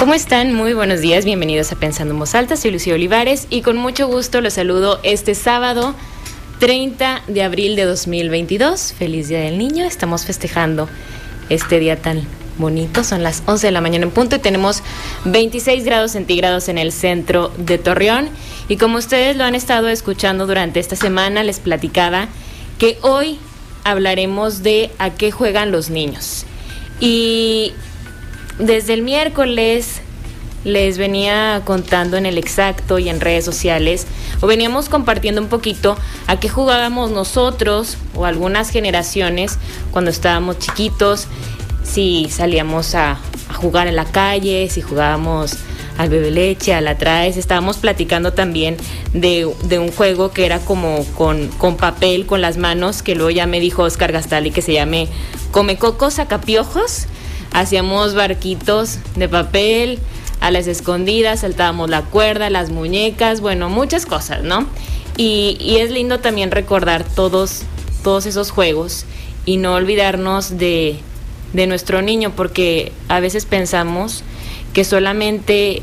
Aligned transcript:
¿Cómo 0.00 0.14
están? 0.14 0.54
Muy 0.54 0.72
buenos 0.72 1.02
días, 1.02 1.26
bienvenidos 1.26 1.72
a 1.72 1.76
Pensando 1.76 2.14
en 2.14 2.20
Voz 2.20 2.34
Alta, 2.34 2.56
soy 2.56 2.70
Lucía 2.70 2.94
Olivares 2.94 3.46
y 3.50 3.60
con 3.60 3.76
mucho 3.76 4.08
gusto 4.08 4.40
los 4.40 4.54
saludo 4.54 4.98
este 5.02 5.34
sábado 5.34 5.94
30 6.58 7.24
de 7.28 7.42
abril 7.42 7.76
de 7.76 7.84
2022. 7.84 8.94
Feliz 8.94 9.28
Día 9.28 9.40
del 9.40 9.58
Niño, 9.58 9.84
estamos 9.84 10.24
festejando 10.24 10.88
este 11.50 11.80
día 11.80 12.00
tan 12.00 12.22
bonito, 12.56 13.04
son 13.04 13.22
las 13.22 13.42
11 13.44 13.66
de 13.66 13.72
la 13.72 13.82
mañana 13.82 14.06
en 14.06 14.10
punto 14.10 14.36
y 14.36 14.38
tenemos 14.38 14.82
26 15.26 15.84
grados 15.84 16.12
centígrados 16.12 16.70
en 16.70 16.78
el 16.78 16.92
centro 16.92 17.52
de 17.58 17.76
Torreón 17.76 18.30
y 18.70 18.78
como 18.78 18.96
ustedes 18.96 19.36
lo 19.36 19.44
han 19.44 19.54
estado 19.54 19.90
escuchando 19.90 20.46
durante 20.46 20.80
esta 20.80 20.96
semana, 20.96 21.44
les 21.44 21.60
platicaba 21.60 22.28
que 22.78 22.96
hoy 23.02 23.38
hablaremos 23.84 24.62
de 24.62 24.90
a 24.98 25.10
qué 25.10 25.30
juegan 25.30 25.70
los 25.70 25.90
niños. 25.90 26.46
Y 27.00 27.74
desde 28.58 28.94
el 28.94 29.02
miércoles 29.02 30.00
les 30.64 30.98
venía 30.98 31.62
contando 31.64 32.16
en 32.16 32.26
el 32.26 32.36
exacto 32.36 32.98
y 32.98 33.08
en 33.08 33.20
redes 33.20 33.44
sociales, 33.44 34.06
o 34.40 34.46
veníamos 34.46 34.88
compartiendo 34.88 35.40
un 35.40 35.48
poquito 35.48 35.96
a 36.26 36.38
qué 36.38 36.48
jugábamos 36.48 37.10
nosotros 37.10 37.96
o 38.14 38.26
algunas 38.26 38.70
generaciones 38.70 39.58
cuando 39.90 40.10
estábamos 40.10 40.58
chiquitos, 40.58 41.28
si 41.82 42.28
salíamos 42.30 42.94
a, 42.94 43.18
jugar 43.54 43.88
en 43.88 43.96
la 43.96 44.04
calle, 44.04 44.68
si 44.70 44.80
jugábamos 44.80 45.56
al 45.98 46.08
bebé 46.08 46.30
leche, 46.30 46.72
a 46.72 46.80
la 46.80 46.92
estábamos 47.26 47.78
platicando 47.78 48.32
también 48.32 48.76
de, 49.12 49.52
de, 49.64 49.78
un 49.80 49.90
juego 49.90 50.30
que 50.30 50.46
era 50.46 50.60
como 50.60 51.04
con, 51.16 51.48
con 51.48 51.76
papel, 51.76 52.26
con 52.26 52.40
las 52.40 52.58
manos, 52.58 53.02
que 53.02 53.16
luego 53.16 53.30
ya 53.30 53.46
me 53.46 53.58
dijo 53.58 53.82
Oscar 53.82 54.12
Gastali 54.12 54.52
que 54.52 54.62
se 54.62 54.72
llame 54.72 55.08
Come 55.50 55.78
Cocos 55.78 56.14
Sacapiojos 56.14 57.08
hacíamos 57.52 58.14
barquitos 58.14 58.98
de 59.16 59.28
papel, 59.28 59.98
a 60.40 60.50
las 60.50 60.66
escondidas, 60.66 61.40
saltábamos 61.40 61.90
la 61.90 62.02
cuerda, 62.02 62.50
las 62.50 62.70
muñecas, 62.70 63.40
bueno, 63.40 63.68
muchas 63.68 64.06
cosas, 64.06 64.42
¿no? 64.42 64.66
Y, 65.16 65.76
es 65.78 65.90
lindo 65.90 66.18
también 66.20 66.50
recordar 66.50 67.04
todos, 67.04 67.62
todos 68.02 68.24
esos 68.24 68.50
juegos 68.50 69.04
y 69.44 69.58
no 69.58 69.74
olvidarnos 69.74 70.56
de, 70.56 70.98
de 71.52 71.66
nuestro 71.66 72.00
niño, 72.00 72.32
porque 72.34 72.92
a 73.08 73.20
veces 73.20 73.44
pensamos 73.44 74.22
que 74.72 74.84
solamente, 74.84 75.82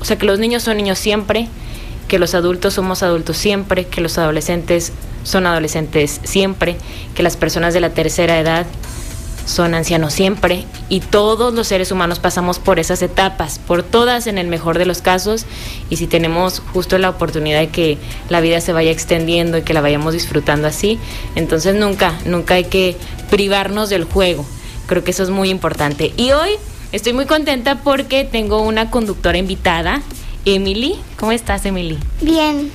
o 0.00 0.04
sea, 0.04 0.16
que 0.16 0.26
los 0.26 0.38
niños 0.38 0.62
son 0.62 0.76
niños 0.76 0.98
siempre, 0.98 1.48
que 2.06 2.20
los 2.20 2.34
adultos 2.34 2.74
somos 2.74 3.02
adultos 3.02 3.36
siempre, 3.36 3.86
que 3.86 4.00
los 4.00 4.18
adolescentes 4.18 4.92
son 5.24 5.46
adolescentes 5.46 6.20
siempre, 6.22 6.76
que 7.14 7.24
las 7.24 7.36
personas 7.36 7.74
de 7.74 7.80
la 7.80 7.90
tercera 7.90 8.38
edad 8.38 8.66
son 9.50 9.74
ancianos 9.74 10.12
siempre 10.12 10.64
y 10.88 11.00
todos 11.00 11.52
los 11.52 11.66
seres 11.66 11.90
humanos 11.90 12.20
pasamos 12.20 12.58
por 12.58 12.78
esas 12.78 13.02
etapas, 13.02 13.58
por 13.58 13.82
todas 13.82 14.26
en 14.26 14.38
el 14.38 14.46
mejor 14.46 14.78
de 14.78 14.86
los 14.86 15.02
casos 15.02 15.44
y 15.90 15.96
si 15.96 16.06
tenemos 16.06 16.62
justo 16.72 16.96
la 16.98 17.10
oportunidad 17.10 17.58
de 17.58 17.68
que 17.68 17.98
la 18.28 18.40
vida 18.40 18.60
se 18.60 18.72
vaya 18.72 18.90
extendiendo 18.90 19.58
y 19.58 19.62
que 19.62 19.74
la 19.74 19.80
vayamos 19.80 20.14
disfrutando 20.14 20.68
así, 20.68 20.98
entonces 21.34 21.74
nunca, 21.74 22.18
nunca 22.24 22.54
hay 22.54 22.64
que 22.64 22.96
privarnos 23.28 23.90
del 23.90 24.04
juego. 24.04 24.46
Creo 24.86 25.04
que 25.04 25.10
eso 25.10 25.22
es 25.22 25.30
muy 25.30 25.50
importante. 25.50 26.12
Y 26.16 26.30
hoy 26.32 26.50
estoy 26.92 27.12
muy 27.12 27.26
contenta 27.26 27.76
porque 27.82 28.24
tengo 28.24 28.62
una 28.62 28.90
conductora 28.90 29.38
invitada, 29.38 30.02
Emily. 30.44 30.96
¿Cómo 31.18 31.32
estás, 31.32 31.64
Emily? 31.64 31.98
Bien. 32.20 32.70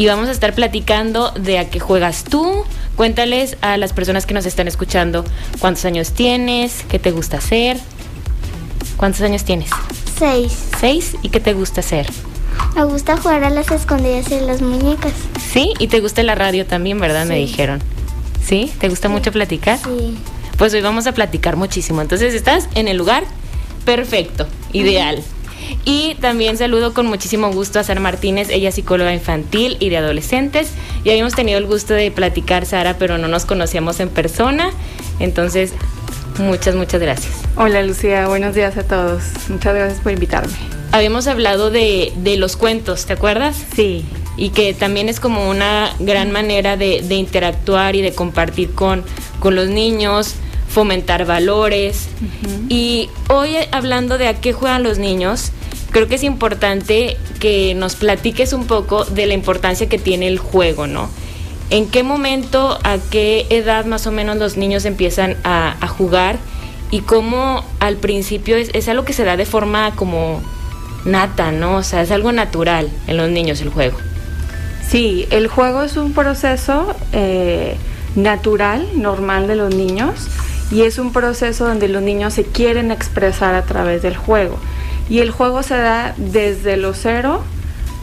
Y 0.00 0.06
vamos 0.06 0.30
a 0.30 0.32
estar 0.32 0.54
platicando 0.54 1.30
de 1.32 1.58
a 1.58 1.68
qué 1.68 1.78
juegas 1.78 2.24
tú, 2.24 2.64
Cuéntales 2.96 3.58
a 3.60 3.76
las 3.76 3.92
personas 3.92 4.24
que 4.24 4.32
nos 4.32 4.46
están 4.46 4.66
escuchando 4.66 5.26
cuántos 5.58 5.84
años 5.84 6.12
tienes, 6.12 6.86
qué 6.88 6.98
te 6.98 7.10
gusta 7.10 7.36
hacer. 7.36 7.76
¿Cuántos 8.96 9.20
años 9.20 9.44
tienes? 9.44 9.68
Seis. 10.18 10.68
¿Seis? 10.80 11.16
¿Y 11.20 11.28
qué 11.28 11.38
te 11.38 11.52
gusta 11.52 11.80
hacer? 11.80 12.06
Me 12.74 12.84
gusta 12.84 13.18
jugar 13.18 13.44
a 13.44 13.50
las 13.50 13.70
escondidas 13.70 14.30
y 14.32 14.40
las 14.40 14.62
muñecas. 14.62 15.12
Sí, 15.52 15.74
y 15.78 15.88
te 15.88 16.00
gusta 16.00 16.22
la 16.22 16.34
radio 16.34 16.64
también, 16.64 16.98
¿verdad? 16.98 17.24
Sí. 17.24 17.28
Me 17.28 17.36
dijeron. 17.36 17.82
¿Sí? 18.42 18.72
¿Te 18.80 18.88
gusta 18.88 19.08
sí. 19.08 19.12
mucho 19.12 19.32
platicar? 19.32 19.78
Sí. 19.84 20.16
Pues 20.56 20.72
hoy 20.72 20.80
vamos 20.80 21.08
a 21.08 21.12
platicar 21.12 21.56
muchísimo. 21.56 22.00
Entonces 22.00 22.32
estás 22.32 22.70
en 22.74 22.88
el 22.88 22.96
lugar 22.96 23.24
perfecto, 23.84 24.46
ideal. 24.72 25.16
Uh 25.16 25.20
-huh. 25.20 25.39
Y 25.84 26.16
también 26.20 26.56
saludo 26.56 26.94
con 26.94 27.06
muchísimo 27.06 27.50
gusto 27.52 27.78
a 27.78 27.84
Sara 27.84 28.00
Martínez, 28.00 28.48
ella 28.50 28.68
es 28.70 28.74
psicóloga 28.74 29.12
infantil 29.12 29.76
y 29.80 29.88
de 29.88 29.98
adolescentes. 29.98 30.72
Ya 31.04 31.12
habíamos 31.12 31.34
tenido 31.34 31.58
el 31.58 31.66
gusto 31.66 31.94
de 31.94 32.10
platicar, 32.10 32.66
Sara, 32.66 32.96
pero 32.98 33.18
no 33.18 33.28
nos 33.28 33.44
conocíamos 33.44 34.00
en 34.00 34.08
persona. 34.08 34.70
Entonces, 35.18 35.72
muchas, 36.38 36.74
muchas 36.74 37.00
gracias. 37.00 37.32
Hola 37.56 37.82
Lucía, 37.82 38.28
buenos 38.28 38.54
días 38.54 38.76
a 38.76 38.82
todos. 38.82 39.22
Muchas 39.48 39.74
gracias 39.74 40.00
por 40.00 40.12
invitarme. 40.12 40.52
Habíamos 40.92 41.26
hablado 41.26 41.70
de, 41.70 42.12
de 42.16 42.36
los 42.36 42.56
cuentos, 42.56 43.06
¿te 43.06 43.12
acuerdas? 43.12 43.56
Sí. 43.74 44.04
Y 44.36 44.50
que 44.50 44.74
también 44.74 45.08
es 45.08 45.20
como 45.20 45.48
una 45.48 45.94
gran 45.98 46.32
manera 46.32 46.76
de, 46.76 47.02
de 47.02 47.14
interactuar 47.14 47.94
y 47.94 48.02
de 48.02 48.12
compartir 48.12 48.72
con, 48.72 49.04
con 49.38 49.54
los 49.54 49.68
niños 49.68 50.34
fomentar 50.68 51.26
valores. 51.26 52.08
Uh 52.20 52.46
-huh. 52.46 52.66
Y 52.68 53.10
hoy 53.28 53.56
hablando 53.72 54.18
de 54.18 54.28
a 54.28 54.40
qué 54.40 54.52
juegan 54.52 54.82
los 54.82 54.98
niños, 54.98 55.52
creo 55.90 56.08
que 56.08 56.14
es 56.16 56.24
importante 56.24 57.16
que 57.38 57.74
nos 57.74 57.96
platiques 57.96 58.52
un 58.52 58.66
poco 58.66 59.04
de 59.04 59.26
la 59.26 59.34
importancia 59.34 59.88
que 59.88 59.98
tiene 59.98 60.28
el 60.28 60.38
juego, 60.38 60.86
¿no? 60.86 61.08
¿En 61.70 61.88
qué 61.88 62.02
momento, 62.02 62.78
a 62.82 62.98
qué 63.10 63.46
edad 63.50 63.84
más 63.84 64.06
o 64.06 64.12
menos 64.12 64.36
los 64.36 64.56
niños 64.56 64.84
empiezan 64.84 65.36
a, 65.44 65.76
a 65.80 65.88
jugar? 65.88 66.38
Y 66.90 67.02
cómo 67.02 67.64
al 67.78 67.96
principio 67.96 68.56
es, 68.56 68.70
es, 68.74 68.88
algo 68.88 69.04
que 69.04 69.12
se 69.12 69.24
da 69.24 69.36
de 69.36 69.46
forma 69.46 69.94
como 69.94 70.42
nata, 71.04 71.52
¿no? 71.52 71.76
O 71.76 71.82
sea, 71.84 72.02
es 72.02 72.10
algo 72.10 72.32
natural 72.32 72.90
en 73.06 73.16
los 73.16 73.30
niños 73.30 73.60
el 73.60 73.68
juego. 73.68 73.96
Sí, 74.90 75.26
el 75.30 75.46
juego 75.46 75.82
es 75.82 75.96
un 75.96 76.12
proceso 76.12 76.96
eh, 77.12 77.76
natural, 78.16 78.88
normal 78.96 79.46
de 79.46 79.54
los 79.54 79.72
niños 79.72 80.26
y 80.72 80.82
es 80.82 80.98
un 80.98 81.12
proceso 81.12 81.66
donde 81.66 81.86
los 81.86 82.02
niños 82.02 82.34
se 82.34 82.44
quieren 82.44 82.90
expresar 82.90 83.54
a 83.54 83.62
través 83.62 84.02
del 84.02 84.16
juego. 84.16 84.58
Y 85.10 85.18
el 85.18 85.30
juego 85.30 85.62
se 85.62 85.76
da 85.76 86.14
desde 86.16 86.78
los 86.78 86.96
0 87.02 87.42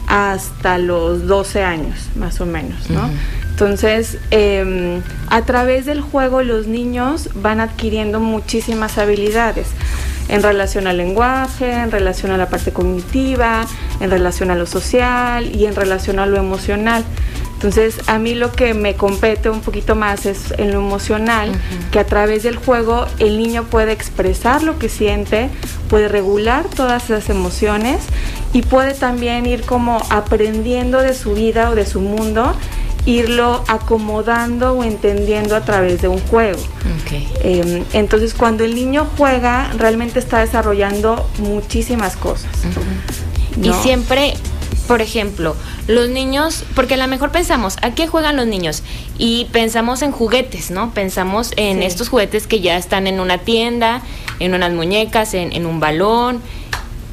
hasta 0.06 0.78
los 0.78 1.26
12 1.26 1.62
años, 1.64 1.98
más 2.14 2.40
o 2.40 2.46
menos, 2.46 2.88
¿no? 2.90 3.00
Uh 3.00 3.08
-huh. 3.08 3.38
Entonces, 3.50 4.18
eh, 4.30 5.00
a 5.28 5.42
través 5.42 5.84
del 5.84 6.00
juego 6.00 6.44
los 6.44 6.68
niños 6.68 7.28
van 7.34 7.58
adquiriendo 7.58 8.20
muchísimas 8.20 8.98
habilidades 8.98 9.66
en 10.28 10.44
relación 10.44 10.86
al 10.86 10.98
lenguaje, 10.98 11.72
en 11.72 11.90
relación 11.90 12.30
a 12.30 12.36
la 12.36 12.48
parte 12.48 12.72
cognitiva, 12.72 13.66
en 14.00 14.10
relación 14.10 14.52
a 14.52 14.54
lo 14.54 14.66
social 14.66 15.54
y 15.54 15.66
en 15.66 15.74
relación 15.74 16.20
a 16.20 16.26
lo 16.26 16.36
emocional. 16.36 17.04
Entonces, 17.58 17.96
a 18.06 18.20
mí 18.20 18.36
lo 18.36 18.52
que 18.52 18.72
me 18.72 18.94
compete 18.94 19.50
un 19.50 19.62
poquito 19.62 19.96
más 19.96 20.26
es 20.26 20.54
en 20.58 20.70
lo 20.70 20.78
emocional, 20.78 21.50
uh 21.50 21.52
-huh. 21.54 21.90
que 21.90 21.98
a 21.98 22.06
través 22.06 22.44
del 22.44 22.54
juego 22.54 23.06
el 23.18 23.36
niño 23.36 23.64
puede 23.64 23.90
expresar 23.90 24.62
lo 24.62 24.78
que 24.78 24.88
siente, 24.88 25.50
puede 25.90 26.06
regular 26.06 26.66
todas 26.68 27.10
esas 27.10 27.28
emociones 27.30 27.98
y 28.52 28.62
puede 28.62 28.94
también 28.94 29.44
ir 29.44 29.62
como 29.62 30.00
aprendiendo 30.08 31.00
de 31.00 31.14
su 31.14 31.34
vida 31.34 31.70
o 31.70 31.74
de 31.74 31.84
su 31.84 32.00
mundo 32.00 32.54
irlo 33.06 33.64
acomodando 33.66 34.74
o 34.74 34.84
entendiendo 34.84 35.56
a 35.56 35.64
través 35.64 36.00
de 36.00 36.06
un 36.06 36.20
juego. 36.20 36.60
Okay. 37.02 37.26
Eh, 37.42 37.82
entonces, 37.92 38.34
cuando 38.34 38.64
el 38.64 38.74
niño 38.76 39.06
juega, 39.16 39.72
realmente 39.76 40.20
está 40.20 40.40
desarrollando 40.40 41.28
muchísimas 41.38 42.16
cosas. 42.16 42.50
Uh 42.64 42.68
-huh. 42.68 43.66
¿no? 43.66 43.66
Y 43.66 43.82
siempre 43.82 44.34
por 44.88 45.02
ejemplo, 45.02 45.54
los 45.86 46.08
niños, 46.08 46.64
porque 46.74 46.94
a 46.94 46.96
lo 46.96 47.06
mejor 47.06 47.30
pensamos, 47.30 47.76
¿a 47.82 47.94
qué 47.94 48.08
juegan 48.08 48.36
los 48.36 48.46
niños? 48.46 48.82
Y 49.18 49.44
pensamos 49.52 50.00
en 50.00 50.12
juguetes, 50.12 50.70
¿no? 50.70 50.92
Pensamos 50.94 51.52
en 51.56 51.80
sí. 51.80 51.84
estos 51.84 52.08
juguetes 52.08 52.46
que 52.46 52.60
ya 52.60 52.78
están 52.78 53.06
en 53.06 53.20
una 53.20 53.36
tienda, 53.36 54.02
en 54.40 54.54
unas 54.54 54.72
muñecas, 54.72 55.34
en, 55.34 55.52
en, 55.52 55.66
un 55.66 55.78
balón, 55.78 56.40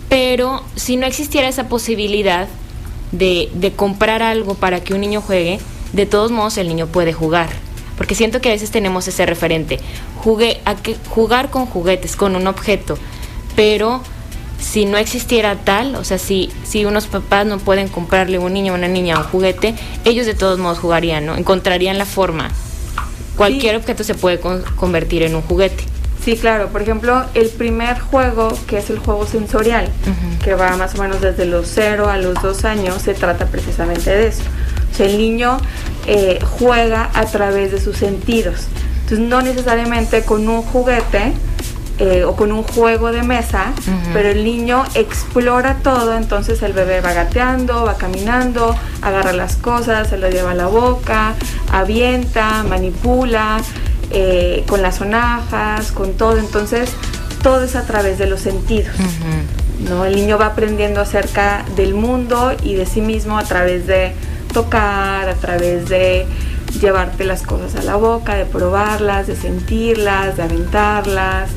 pero 0.07 0.63
si 0.75 0.95
no 0.95 1.06
existiera 1.06 1.50
esa 1.50 1.68
posibilidad 1.68 2.48
de, 3.12 3.50
de 3.54 3.74
comprar 3.74 4.24
algo 4.24 4.56
para 4.56 4.81
que 4.81 4.94
un 4.94 5.01
niño 5.01 5.19
juegue, 5.19 5.60
de 5.92 6.06
todos 6.06 6.31
modos 6.31 6.57
el 6.57 6.69
niño 6.69 6.88
puede 6.88 7.12
jugar. 7.12 7.50
Porque 7.98 8.16
siento 8.16 8.39
que 8.39 8.50
a 8.50 8.54
veces 8.54 8.71
tenemos 8.71 9.07
ese 9.10 9.25
referente, 9.25 9.80
jugué, 10.24 10.62
a 10.63 10.75
que, 10.75 10.95
jugar 11.10 11.50
con 11.50 11.66
juguetes, 11.66 12.16
con 12.16 12.38
un 12.38 12.48
objeto, 12.48 12.98
pero 13.57 14.01
si 14.60 14.86
no 14.86 14.98
existiera 14.98 15.56
tal, 15.56 15.96
o 15.96 16.04
sea, 16.04 16.18
si, 16.18 16.50
si 16.63 16.86
unos 16.86 17.07
papás 17.07 17.46
no 17.46 17.60
pueden 17.60 17.88
comprarle 17.88 18.38
a 18.38 18.40
un 18.40 18.54
niño 18.54 18.74
o 18.74 18.75
una 18.75 18.88
niña 18.88 19.18
un 19.18 19.24
juguete, 19.24 19.75
ellos 20.04 20.25
de 20.25 20.34
todos 20.34 20.60
modos 20.60 20.80
jugarían, 20.80 21.25
¿no? 21.25 21.36
Encontrarían 21.36 21.98
la 21.98 22.06
forma. 22.06 22.50
Cualquier 23.38 23.75
sí. 23.75 23.78
objeto 23.78 24.04
se 24.04 24.16
puede 24.16 24.40
con, 24.40 24.63
convertir 24.75 25.24
en 25.24 25.36
un 25.36 25.42
juguete. 25.42 25.84
Sí, 26.24 26.38
claro. 26.38 26.69
Por 26.69 26.81
ejemplo, 26.81 27.24
el 27.36 27.50
primer 27.50 28.00
juego, 28.00 28.57
que 28.68 28.80
es 28.80 28.90
el 28.90 28.98
juego 28.98 29.28
sensorial, 29.28 29.86
uh 29.86 30.10
-huh. 30.10 30.44
que 30.44 30.56
va 30.56 30.75
más 30.75 30.96
o 30.96 31.02
menos 31.02 31.22
desde 31.22 31.46
los 31.46 31.68
0 31.68 32.10
a 32.10 32.18
los 32.18 32.42
2 32.42 32.66
años, 32.66 33.02
se 33.02 33.13
trata 33.13 33.46
precisamente 33.46 34.10
de 34.10 34.28
eso. 34.28 34.42
O 34.92 34.96
sea, 34.96 35.06
el 35.06 35.18
niño 35.18 35.57
eh, 36.07 36.40
juega 36.44 37.12
a 37.13 37.25
través 37.25 37.72
de 37.72 37.80
sus 37.80 37.98
sentidos. 37.98 38.68
Entonces, 39.02 39.19
no 39.19 39.44
necesariamente 39.44 40.24
con 40.24 40.50
un 40.50 40.63
juguete 40.63 41.34
eh, 41.97 42.25
o 42.25 42.36
con 42.36 42.51
un 42.51 42.63
juego 42.63 43.13
de 43.13 43.24
mesa, 43.24 43.74
pero 44.13 44.30
el 44.30 44.44
niño 44.44 44.83
explora 44.95 45.77
todo, 45.81 46.13
entonces 46.15 46.62
el 46.62 46.74
bebé 46.74 47.00
va 47.00 47.13
gateando, 47.13 47.86
va 47.86 47.95
caminando, 47.95 48.75
agarra 49.01 49.31
las 49.31 49.56
cosas, 49.56 50.09
se 50.09 50.18
lo 50.18 50.30
lleva 50.30 50.51
a 50.51 50.56
la 50.56 50.68
boca, 50.68 51.36
avienta, 51.71 52.63
manipula, 52.63 53.62
eh, 54.12 54.65
con 54.68 54.81
las 54.81 54.95
sonajas, 54.95 55.94
con 55.94 56.13
todo, 56.13 56.38
entonces 56.38 56.92
todo 57.42 57.63
es 57.63 57.77
a 57.77 57.86
través 57.86 58.18
de 58.18 58.27
los 58.27 58.42
sentidos. 58.42 58.94
¿no? 59.88 60.03
El 60.03 60.15
niño 60.15 60.38
va 60.38 60.47
aprendiendo 60.47 61.00
acerca 61.00 61.63
del 61.77 61.94
mundo 61.94 62.53
y 62.62 62.75
de 62.75 62.86
sí 62.86 63.00
mismo 63.00 63.38
a 63.38 63.44
través 63.44 63.88
de 63.88 64.13
tocar, 64.53 65.30
a 65.30 65.36
través 65.36 65.88
de 65.88 66.25
llevarte 66.81 67.24
las 67.24 67.42
cosas 67.44 67.75
a 67.75 67.83
la 67.83 67.95
boca, 67.95 68.36
de 68.36 68.45
probarlas, 68.45 69.27
de 69.27 69.36
sentirlas, 69.36 70.38
de 70.38 70.44
aventarlas, 70.44 71.50